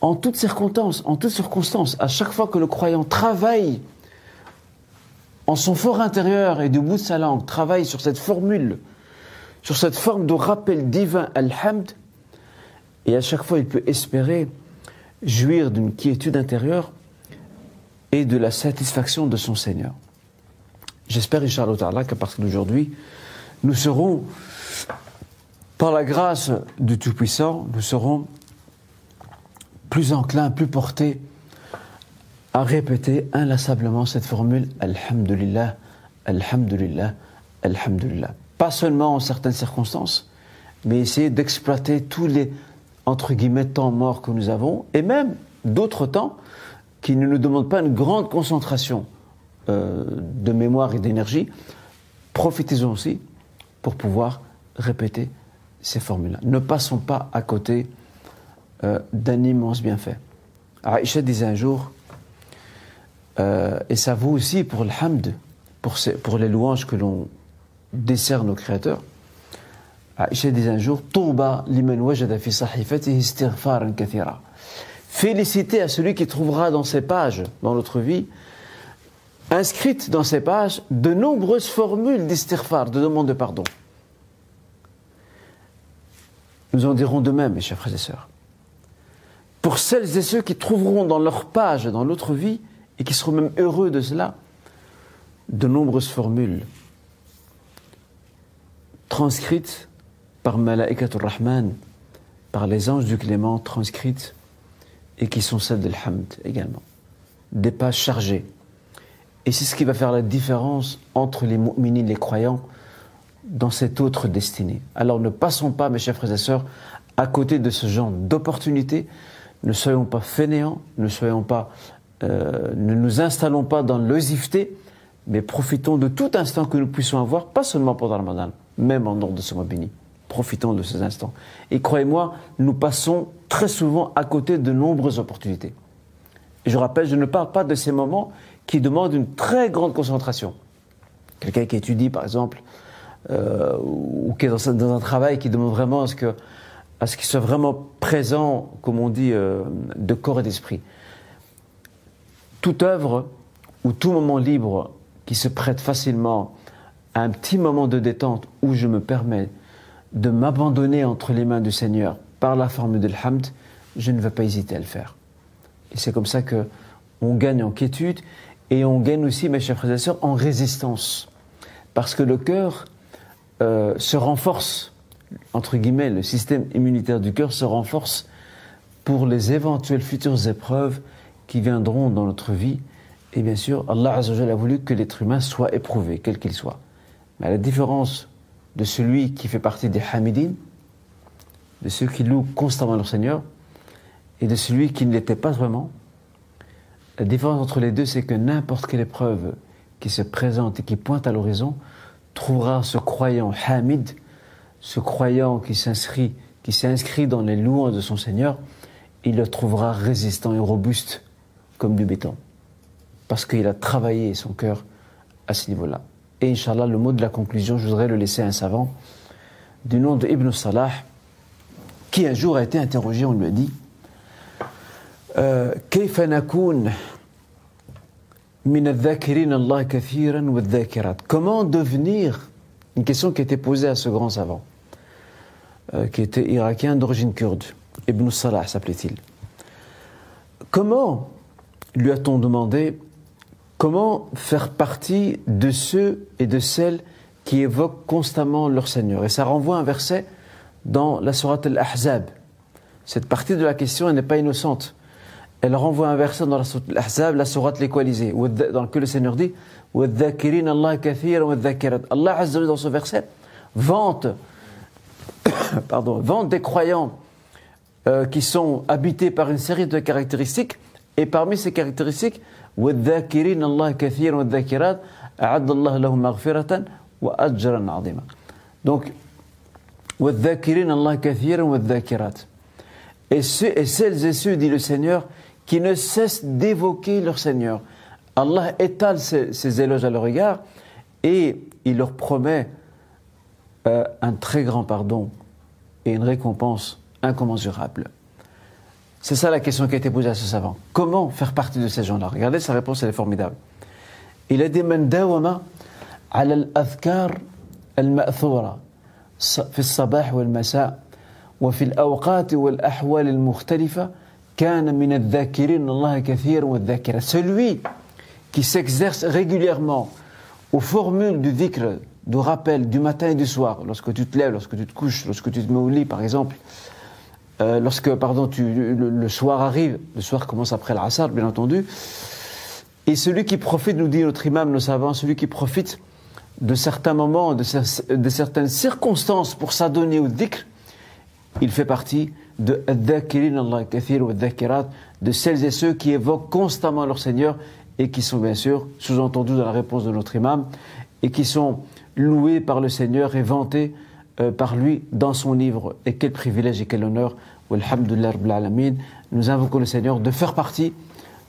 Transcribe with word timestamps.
en 0.00 0.14
toutes 0.14 0.36
circonstances, 0.36 1.02
en 1.06 1.16
toutes 1.16 1.30
circonstances, 1.30 1.96
à 1.98 2.08
chaque 2.08 2.30
fois 2.30 2.46
que 2.46 2.58
le 2.58 2.66
croyant 2.66 3.04
travaille 3.04 3.80
en 5.46 5.56
son 5.56 5.74
fort 5.74 6.00
intérieur 6.00 6.60
et 6.60 6.68
du 6.68 6.80
bout 6.80 6.94
de 6.94 6.98
sa 6.98 7.18
langue, 7.18 7.46
travaille 7.46 7.86
sur 7.86 8.00
cette 8.00 8.18
formule, 8.18 8.78
sur 9.62 9.76
cette 9.76 9.96
forme 9.96 10.26
de 10.26 10.34
rappel 10.34 10.90
divin, 10.90 11.28
Alhamd, 11.34 11.92
et 13.06 13.16
à 13.16 13.20
chaque 13.20 13.42
fois 13.42 13.58
il 13.58 13.66
peut 13.66 13.82
espérer 13.86 14.48
jouir 15.24 15.70
d'une 15.70 15.94
quiétude 15.94 16.36
intérieure 16.36 16.92
et 18.12 18.24
de 18.24 18.36
la 18.36 18.50
satisfaction 18.50 19.26
de 19.26 19.36
son 19.36 19.54
Seigneur. 19.54 19.92
J'espère, 21.08 21.42
Inch'Allah, 21.42 22.04
qu'à 22.04 22.16
partir 22.16 22.44
d'aujourd'hui, 22.44 22.92
nous 23.62 23.74
serons, 23.74 24.24
par 25.78 25.92
la 25.92 26.04
grâce 26.04 26.50
du 26.78 26.98
Tout-Puissant, 26.98 27.66
nous 27.74 27.80
serons 27.80 28.26
plus 29.90 30.12
enclin, 30.12 30.50
plus 30.50 30.66
porté 30.66 31.20
à 32.52 32.62
répéter 32.62 33.28
inlassablement 33.32 34.06
cette 34.06 34.24
formule 34.24 34.68
Alhamdulillah, 34.80 35.76
Alhamdulillah, 36.24 37.14
Alhamdulillah. 37.62 38.34
Pas 38.58 38.70
seulement 38.70 39.16
en 39.16 39.20
certaines 39.20 39.52
circonstances, 39.52 40.30
mais 40.84 41.00
essayer 41.00 41.30
d'exploiter 41.30 42.02
tous 42.02 42.26
les, 42.26 42.52
entre 43.06 43.34
guillemets, 43.34 43.66
temps 43.66 43.90
mort 43.90 44.22
que 44.22 44.30
nous 44.30 44.48
avons, 44.48 44.86
et 44.94 45.02
même 45.02 45.34
d'autres 45.64 46.06
temps 46.06 46.36
qui 47.00 47.16
ne 47.16 47.26
nous 47.26 47.38
demandent 47.38 47.68
pas 47.68 47.80
une 47.80 47.94
grande 47.94 48.30
concentration 48.30 49.06
euh, 49.68 50.04
de 50.06 50.52
mémoire 50.52 50.94
et 50.94 50.98
d'énergie, 50.98 51.48
profitez-en 52.32 52.90
aussi 52.90 53.20
pour 53.82 53.94
pouvoir 53.94 54.40
répéter 54.76 55.28
ces 55.80 56.00
formules-là. 56.00 56.40
Ne 56.42 56.58
passons 56.58 56.98
pas 56.98 57.28
à 57.32 57.42
côté 57.42 57.86
euh, 58.84 58.98
d'un 59.12 59.42
immense 59.44 59.82
bienfait. 59.82 60.18
Aïcha 60.82 61.22
disait 61.22 61.46
un 61.46 61.54
jour, 61.54 61.92
euh, 63.38 63.78
et 63.88 63.96
ça 63.96 64.14
vaut 64.14 64.30
aussi 64.30 64.64
pour 64.64 64.84
le 64.84 64.90
hamd, 64.90 65.34
pour, 65.82 65.96
pour 66.22 66.38
les 66.38 66.48
louanges 66.48 66.86
que 66.86 66.96
l'on 66.96 67.28
décerne 67.92 68.50
au 68.50 68.54
Créateur. 68.54 69.02
Aïcha 70.16 70.50
disait 70.50 70.70
un 70.70 70.78
jour, 70.78 71.02
Touba 71.02 71.64
liman 71.66 72.00
wajada 72.00 72.38
fi 72.38 72.52
sahifatihi 72.52 73.18
istighfaran 73.18 73.92
kathira. 73.92 74.40
Félicité 75.08 75.80
à 75.80 75.88
celui 75.88 76.14
qui 76.14 76.26
trouvera 76.26 76.70
dans 76.70 76.84
ses 76.84 77.00
pages, 77.00 77.42
dans 77.62 77.74
notre 77.74 78.00
vie, 78.00 78.26
inscrites 79.50 80.10
dans 80.10 80.24
ces 80.24 80.40
pages, 80.40 80.82
de 80.90 81.14
nombreuses 81.14 81.66
formules 81.66 82.26
d'istighfar, 82.26 82.90
de 82.90 83.00
demande 83.00 83.28
de 83.28 83.32
pardon. 83.32 83.64
Nous 86.72 86.86
en 86.86 86.94
dirons 86.94 87.20
de 87.20 87.30
même, 87.30 87.54
mes 87.54 87.60
chers 87.60 87.78
frères 87.78 87.94
et 87.94 87.98
sœurs. 87.98 88.28
Pour 89.62 89.78
celles 89.78 90.16
et 90.16 90.22
ceux 90.22 90.42
qui 90.42 90.56
trouveront 90.56 91.04
dans 91.04 91.18
leur 91.18 91.46
page, 91.46 91.86
dans 91.86 92.04
notre 92.04 92.34
vie, 92.34 92.60
et 92.98 93.04
qui 93.04 93.14
seront 93.14 93.32
même 93.32 93.50
heureux 93.58 93.90
de 93.90 94.00
cela, 94.00 94.34
de 95.48 95.66
nombreuses 95.66 96.08
formules 96.08 96.64
transcrites 99.08 99.88
par 100.44 100.58
Malaikatul 100.58 101.24
Rahman, 101.24 101.72
par 102.52 102.68
les 102.68 102.88
anges 102.90 103.06
du 103.06 103.18
Clément, 103.18 103.58
transcrites 103.58 104.36
et 105.18 105.26
qui 105.26 105.42
sont 105.42 105.58
celles 105.58 105.80
de 105.80 105.88
l'Hamd 105.88 106.26
également. 106.44 106.82
Des 107.50 107.72
pages 107.72 107.96
chargées. 107.96 108.44
Et 109.46 109.52
c'est 109.52 109.64
ce 109.64 109.74
qui 109.74 109.84
va 109.84 109.94
faire 109.94 110.12
la 110.12 110.22
différence 110.22 111.00
entre 111.14 111.46
les 111.46 111.56
mu'minines, 111.58 112.06
les 112.06 112.14
croyants, 112.14 112.60
dans 113.44 113.70
cette 113.70 114.00
autre 114.00 114.28
destinée. 114.28 114.80
Alors 114.94 115.18
ne 115.18 115.30
passons 115.30 115.72
pas, 115.72 115.88
mes 115.88 115.98
chers 115.98 116.14
frères 116.14 116.32
et 116.32 116.36
sœurs, 116.36 116.64
à 117.16 117.26
côté 117.26 117.58
de 117.58 117.70
ce 117.70 117.86
genre 117.86 118.10
d'opportunités. 118.10 119.06
Ne 119.62 119.72
soyons 119.72 120.04
pas 120.04 120.20
fainéants, 120.20 120.80
ne 120.98 121.08
soyons 121.08 121.42
pas, 121.42 121.70
euh, 122.22 122.72
ne 122.76 122.94
nous 122.94 123.22
installons 123.22 123.64
pas 123.64 123.82
dans 123.82 123.98
l'oisiveté, 123.98 124.76
mais 125.26 125.40
profitons 125.40 125.96
de 125.96 126.08
tout 126.08 126.32
instant 126.34 126.66
que 126.66 126.76
nous 126.76 126.86
puissions 126.86 127.18
avoir, 127.18 127.46
pas 127.46 127.62
seulement 127.62 127.94
pendant 127.94 128.18
le 128.18 128.26
Ramadan, 128.26 128.52
même 128.76 129.06
en 129.06 129.14
dehors 129.14 129.32
de 129.32 129.40
ce 129.40 129.54
mois 129.54 129.64
béni. 129.64 129.90
Profitons 130.34 130.72
de 130.72 130.82
ces 130.82 131.00
instants. 131.00 131.32
Et 131.70 131.80
croyez-moi, 131.80 132.34
nous 132.58 132.74
passons 132.74 133.28
très 133.48 133.68
souvent 133.68 134.10
à 134.16 134.24
côté 134.24 134.58
de 134.58 134.72
nombreuses 134.72 135.20
opportunités. 135.20 135.72
Je 136.66 136.76
rappelle, 136.76 137.06
je 137.06 137.14
ne 137.14 137.24
parle 137.24 137.52
pas 137.52 137.62
de 137.62 137.76
ces 137.76 137.92
moments 137.92 138.32
qui 138.66 138.80
demandent 138.80 139.14
une 139.14 139.32
très 139.36 139.70
grande 139.70 139.94
concentration. 139.94 140.54
Quelqu'un 141.38 141.66
qui 141.66 141.76
étudie, 141.76 142.10
par 142.10 142.24
exemple, 142.24 142.64
euh, 143.30 143.78
ou 143.80 144.34
qui 144.36 144.46
est 144.46 144.48
dans, 144.48 144.92
un 144.92 144.98
travail 144.98 145.38
qui 145.38 145.50
demande 145.50 145.70
vraiment 145.70 146.02
à 146.02 146.08
ce 146.08 146.16
que 146.16 146.34
à 146.98 147.06
qu'il 147.06 147.26
soit 147.26 147.38
vraiment 147.38 147.86
présent, 148.00 148.72
comme 148.82 148.98
on 148.98 149.10
dit, 149.10 149.30
euh, 149.32 149.62
de 149.94 150.14
corps 150.14 150.40
et 150.40 150.42
d'esprit. 150.42 150.80
Toute 152.60 152.82
œuvre 152.82 153.28
ou 153.84 153.92
tout 153.92 154.10
moment 154.10 154.38
libre 154.38 154.90
qui 155.26 155.36
se 155.36 155.46
prête 155.46 155.80
facilement 155.80 156.54
à 157.14 157.20
un 157.20 157.30
petit 157.30 157.56
moment 157.56 157.86
de 157.86 158.00
détente 158.00 158.48
où 158.62 158.74
je 158.74 158.88
me 158.88 158.98
permets 158.98 159.48
de 160.14 160.30
m'abandonner 160.30 161.04
entre 161.04 161.32
les 161.32 161.44
mains 161.44 161.60
du 161.60 161.72
Seigneur 161.72 162.16
par 162.40 162.56
la 162.56 162.68
forme 162.68 163.00
de 163.00 163.08
l'hamd, 163.08 163.46
je 163.96 164.10
ne 164.10 164.20
vais 164.20 164.30
pas 164.30 164.44
hésiter 164.44 164.76
à 164.76 164.78
le 164.78 164.84
faire. 164.84 165.16
Et 165.92 165.98
c'est 165.98 166.12
comme 166.12 166.26
ça 166.26 166.42
que 166.42 166.66
on 167.20 167.34
gagne 167.34 167.62
en 167.62 167.70
quiétude 167.70 168.20
et 168.70 168.84
on 168.84 169.00
gagne 169.00 169.24
aussi, 169.24 169.48
mes 169.48 169.60
chers 169.60 169.76
frères 169.76 169.92
et 169.92 169.98
sœurs, 169.98 170.18
en 170.22 170.34
résistance. 170.34 171.28
Parce 171.94 172.14
que 172.14 172.22
le 172.22 172.38
cœur 172.38 172.86
euh, 173.62 173.94
se 173.98 174.16
renforce, 174.16 174.92
entre 175.52 175.76
guillemets, 175.76 176.10
le 176.10 176.22
système 176.22 176.66
immunitaire 176.74 177.20
du 177.20 177.32
cœur 177.32 177.52
se 177.52 177.64
renforce 177.64 178.28
pour 179.04 179.26
les 179.26 179.52
éventuelles 179.52 180.02
futures 180.02 180.48
épreuves 180.48 181.00
qui 181.46 181.60
viendront 181.60 182.10
dans 182.10 182.24
notre 182.24 182.52
vie. 182.52 182.80
Et 183.32 183.42
bien 183.42 183.56
sûr, 183.56 183.84
Allah 183.88 184.14
a 184.16 184.54
voulu 184.54 184.80
que 184.80 184.94
l'être 184.94 185.22
humain 185.22 185.40
soit 185.40 185.74
éprouvé, 185.74 186.20
quel 186.22 186.38
qu'il 186.38 186.52
soit. 186.52 186.78
Mais 187.38 187.46
à 187.48 187.50
la 187.50 187.58
différence 187.58 188.28
de 188.76 188.84
celui 188.84 189.34
qui 189.34 189.48
fait 189.48 189.58
partie 189.58 189.88
des 189.88 190.02
Hamidines, 190.12 190.54
de 191.82 191.88
ceux 191.88 192.06
qui 192.06 192.24
louent 192.24 192.46
constamment 192.54 192.96
leur 192.96 193.06
Seigneur, 193.06 193.42
et 194.40 194.46
de 194.46 194.56
celui 194.56 194.92
qui 194.92 195.06
ne 195.06 195.12
l'était 195.12 195.36
pas 195.36 195.50
vraiment, 195.50 195.90
la 197.18 197.24
différence 197.24 197.62
entre 197.62 197.78
les 197.80 197.92
deux, 197.92 198.06
c'est 198.06 198.24
que 198.24 198.34
n'importe 198.34 198.86
quelle 198.86 199.00
épreuve 199.00 199.54
qui 200.00 200.10
se 200.10 200.22
présente 200.22 200.80
et 200.80 200.82
qui 200.82 200.96
pointe 200.96 201.26
à 201.26 201.32
l'horizon 201.32 201.76
trouvera 202.34 202.82
ce 202.82 202.98
croyant 202.98 203.52
hamid, 203.66 204.10
ce 204.80 204.98
croyant 204.98 205.60
qui 205.60 205.74
s'inscrit, 205.74 206.34
qui 206.62 206.72
s'est 206.72 206.88
inscrit 206.88 207.28
dans 207.28 207.42
les 207.42 207.56
louanges 207.56 207.94
de 207.94 208.00
son 208.00 208.16
Seigneur, 208.16 208.58
il 209.24 209.36
le 209.36 209.46
trouvera 209.46 209.92
résistant 209.92 210.54
et 210.54 210.58
robuste 210.58 211.22
comme 211.78 211.94
du 211.94 212.04
béton. 212.04 212.36
Parce 213.28 213.46
qu'il 213.46 213.66
a 213.66 213.74
travaillé 213.74 214.34
son 214.34 214.52
cœur 214.52 214.84
à 215.46 215.54
ce 215.54 215.70
niveau-là. 215.70 216.02
Et 216.40 216.50
Inch'Allah, 216.50 216.86
le 216.86 216.98
mot 216.98 217.12
de 217.12 217.20
la 217.20 217.28
conclusion, 217.28 217.78
je 217.78 217.86
voudrais 217.88 218.08
le 218.08 218.16
laisser 218.16 218.42
à 218.42 218.46
un 218.46 218.52
savant 218.52 218.94
du 219.84 220.00
nom 220.00 220.16
de 220.16 220.26
Ibn 220.26 220.50
Salah, 220.50 220.90
qui 222.10 222.26
un 222.26 222.34
jour 222.34 222.56
a 222.56 222.62
été 222.62 222.78
interrogé, 222.78 223.24
on 223.24 223.32
lui 223.32 223.46
a 223.46 223.50
dit 223.50 223.70
euh, 225.36 225.74
Comment 231.28 231.64
devenir 231.64 232.48
Une 232.96 233.04
question 233.04 233.32
qui 233.32 233.40
a 233.42 233.44
été 233.44 233.56
posée 233.56 233.88
à 233.88 233.94
ce 233.94 234.08
grand 234.08 234.30
savant, 234.30 234.62
euh, 235.92 236.06
qui 236.06 236.22
était 236.22 236.50
irakien 236.50 236.96
d'origine 236.96 237.34
kurde. 237.34 237.64
Ibn 238.08 238.30
Salah 238.30 238.66
s'appelait-il. 238.66 239.16
Comment, 240.70 241.28
lui 241.94 242.10
a-t-on 242.10 242.38
demandé, 242.38 242.98
comment 243.84 244.30
faire 244.34 244.70
partie 244.70 245.38
de 245.46 245.70
ceux 245.70 246.26
et 246.38 246.46
de 246.46 246.58
celles 246.58 247.00
qui 247.44 247.60
évoquent 247.60 248.06
constamment 248.06 248.70
leur 248.70 248.88
Seigneur? 248.88 249.26
Et 249.26 249.28
ça 249.28 249.44
renvoie 249.44 249.76
un 249.76 249.82
verset 249.82 250.24
dans 250.86 251.20
la 251.20 251.34
Sourate 251.34 251.66
Al-Ahzab. 251.66 252.30
Cette 253.04 253.26
partie 253.26 253.56
de 253.56 253.62
la 253.62 253.74
question, 253.74 254.10
n'est 254.10 254.22
pas 254.22 254.38
innocente. 254.38 254.94
Elle 255.60 255.76
renvoie 255.76 256.08
un 256.08 256.16
verset 256.16 256.46
dans 256.46 256.62
l'Ahzab, 256.88 257.36
la 257.36 257.44
sourate 257.44 257.78
l'équalisée, 257.78 258.32
dans 258.32 258.84
lequel 258.84 259.00
le 259.00 259.06
Seigneur 259.06 259.36
dit 259.36 259.52
Allah 259.94 260.32
Allah 262.10 262.38
Azza 262.38 262.60
dans 262.60 262.78
ce 262.78 262.88
verset 262.88 263.28
vante, 263.76 264.28
pardon, 265.88 266.20
vante 266.20 266.48
des 266.48 266.62
croyants 266.62 267.18
euh, 268.08 268.24
qui 268.24 268.40
sont 268.40 268.84
habités 268.88 269.30
par 269.30 269.50
une 269.50 269.58
série 269.58 269.86
de 269.86 269.98
caractéristiques, 269.98 270.78
et 271.16 271.26
parmi 271.26 271.56
ces 271.56 271.72
caractéristiques, 271.72 272.40
donc 278.84 279.12
et, 283.30 283.38
et 283.38 283.42
celles 283.42 284.24
et 284.24 284.32
ceux, 284.32 284.56
dit 284.56 284.68
le 284.68 284.78
Seigneur, 284.78 285.26
qui 285.66 285.80
ne 285.80 285.94
cessent 285.94 286.44
d'évoquer 286.44 287.20
leur 287.20 287.38
Seigneur. 287.38 287.80
Allah 288.36 288.72
étale 288.78 289.18
ses, 289.18 289.80
éloges 289.80 290.04
à 290.04 290.10
leur 290.10 290.26
égard 290.26 290.60
et 291.22 291.68
il 291.84 291.96
leur 291.96 292.12
promet 292.12 292.68
euh, 293.86 294.04
un 294.20 294.32
très 294.32 294.64
grand 294.64 294.84
pardon 294.84 295.30
et 296.04 296.12
une 296.12 296.24
récompense 296.24 297.00
incommensurable. 297.22 298.10
C'est 299.23 299.35
ça 299.35 299.49
la 299.49 299.59
question 299.59 299.87
qui 299.87 299.95
a 299.95 299.97
été 299.97 300.09
posée 300.09 300.29
à 300.29 300.33
ce 300.35 300.45
savant. 300.45 300.77
Comment 300.93 301.29
faire 301.29 301.53
partie 301.53 301.79
de 301.79 301.87
ces 301.87 302.03
gens-là 302.03 302.27
Regardez, 302.29 302.59
sa 302.59 302.73
réponse, 302.73 303.03
elle 303.03 303.09
est 303.09 303.13
formidable. 303.13 303.55
Il 304.49 304.61
a 304.61 304.69
dit 304.69 304.83
من 304.83 305.09
داوم 305.09 305.59
على 306.31 306.53
الأذكار 306.53 307.37
المأثورة 307.99 308.79
في 309.71 309.79
الصباح 309.79 310.33
والمساء 310.33 310.99
وفي 311.61 311.83
الأوقات 311.83 312.53
والأحوال 312.53 313.27
المختلفة 313.27 314.09
celui 317.19 317.79
qui 318.51 318.63
s'exerce 318.63 319.23
régulièrement 319.23 320.09
aux 320.73 320.79
formules 320.79 321.39
du 321.39 321.53
dhikr, 321.53 321.99
du 322.27 322.37
rappel 322.37 322.89
du 322.89 322.99
matin 322.99 323.29
et 323.29 323.35
du 323.35 323.47
soir, 323.47 323.79
lorsque 323.85 324.13
tu 324.13 324.25
te 324.25 324.37
lèves, 324.37 324.51
lorsque 324.51 324.75
tu 324.75 324.85
te 324.85 324.93
couches, 324.93 325.25
lorsque 325.25 325.49
tu 325.51 325.65
te 325.65 325.71
mets 325.71 325.79
au 325.79 325.87
lit 325.89 326.03
par 326.05 326.21
exemple, 326.21 326.57
euh, 327.60 327.80
lorsque 327.80 328.12
pardon, 328.14 328.50
le, 328.58 329.28
soir 329.28 329.60
arrive, 329.60 329.98
le 330.16 330.22
soir 330.22 330.46
commence 330.46 330.72
après 330.72 330.94
l'asar 330.94 331.28
bien 331.28 331.46
entendu, 331.46 331.86
et 333.06 333.16
celui 333.16 333.44
qui 333.44 333.58
profite, 333.58 333.96
nous 333.96 334.08
dit 334.08 334.22
notre 334.22 334.46
imam, 334.46 334.70
nos 334.70 334.80
savants, 334.80 335.14
celui 335.14 335.36
qui 335.36 335.46
profite 335.46 335.98
de 336.60 336.74
certains 336.74 337.14
moments, 337.14 337.54
de, 337.54 337.62
certaines 338.28 338.68
circonstances 338.68 339.54
pour 339.54 339.72
s'adonner 339.72 340.18
au 340.18 340.28
dhikr, 340.28 340.66
il 341.60 341.70
fait 341.70 341.84
partie 341.84 342.32
de 342.58 342.82
de 345.22 345.32
celles 345.32 345.64
et 345.64 345.70
ceux 345.70 345.92
qui 345.92 346.12
évoquent 346.12 346.50
constamment 346.50 347.06
leur 347.06 347.18
Seigneur 347.18 347.56
et 347.98 348.10
qui 348.10 348.22
sont 348.22 348.38
bien 348.38 348.54
sûr 348.54 348.86
sous-entendus 348.98 349.56
dans 349.56 349.64
la 349.64 349.72
réponse 349.72 350.04
de 350.04 350.10
notre 350.10 350.34
imam 350.36 350.66
et 351.22 351.30
qui 351.30 351.44
sont 351.44 351.80
loués 352.16 352.60
par 352.60 352.80
le 352.80 352.88
Seigneur 352.88 353.36
et 353.36 353.42
vantés 353.42 353.94
euh, 354.40 354.50
par 354.50 354.74
lui 354.74 355.04
dans 355.12 355.32
son 355.32 355.52
livre. 355.52 355.94
Et 356.06 356.14
quel 356.14 356.32
privilège 356.32 356.80
et 356.80 356.86
quel 356.86 357.04
honneur. 357.04 357.36
Walhamdulillah 357.70 358.32
Rabbil 358.32 358.96
Nous 359.30 359.48
invoquons 359.48 359.78
le 359.78 359.86
Seigneur 359.86 360.18
de 360.18 360.30
faire 360.32 360.54
partie 360.54 360.92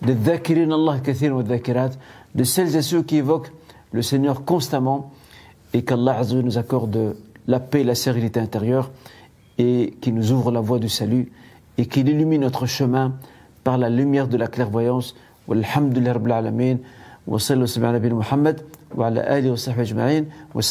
de 0.03 0.13
Dhakirin 0.13 0.69
Allah 0.69 0.99
Kathir 0.99 1.35
wa 1.35 1.41
Dhakirat, 1.41 1.89
de 2.35 2.43
celles 2.43 2.75
et 2.75 2.83
ceux 2.83 3.01
qui 3.01 3.15
évoquent 3.17 3.51
le 3.91 4.03
Seigneur 4.03 4.45
constamment 4.45 5.11
et 5.73 5.83
qu'Allah 5.83 6.21
nous 6.31 6.59
accorde 6.59 7.15
la 7.47 7.59
paix, 7.59 7.81
et 7.81 7.83
la 7.83 7.95
sérénité 7.95 8.39
intérieure 8.39 8.91
et 9.57 9.95
qui 9.99 10.11
nous 10.11 10.31
ouvre 10.31 10.51
la 10.51 10.59
voie 10.59 10.77
du 10.77 10.89
salut 10.89 11.31
et 11.79 11.87
qu'il 11.87 12.07
illumine 12.07 12.41
notre 12.41 12.67
chemin 12.67 13.15
par 13.63 13.79
la 13.79 13.89
lumière 13.89 14.27
de 14.27 14.37
la 14.37 14.45
clairvoyance. 14.45 15.15
Walhamdulillah 15.47 16.13
Rabbil 16.13 16.31
Alamin. 16.33 16.77
Wa 17.25 17.39
sallallahu 17.39 17.79
wa 20.53 20.61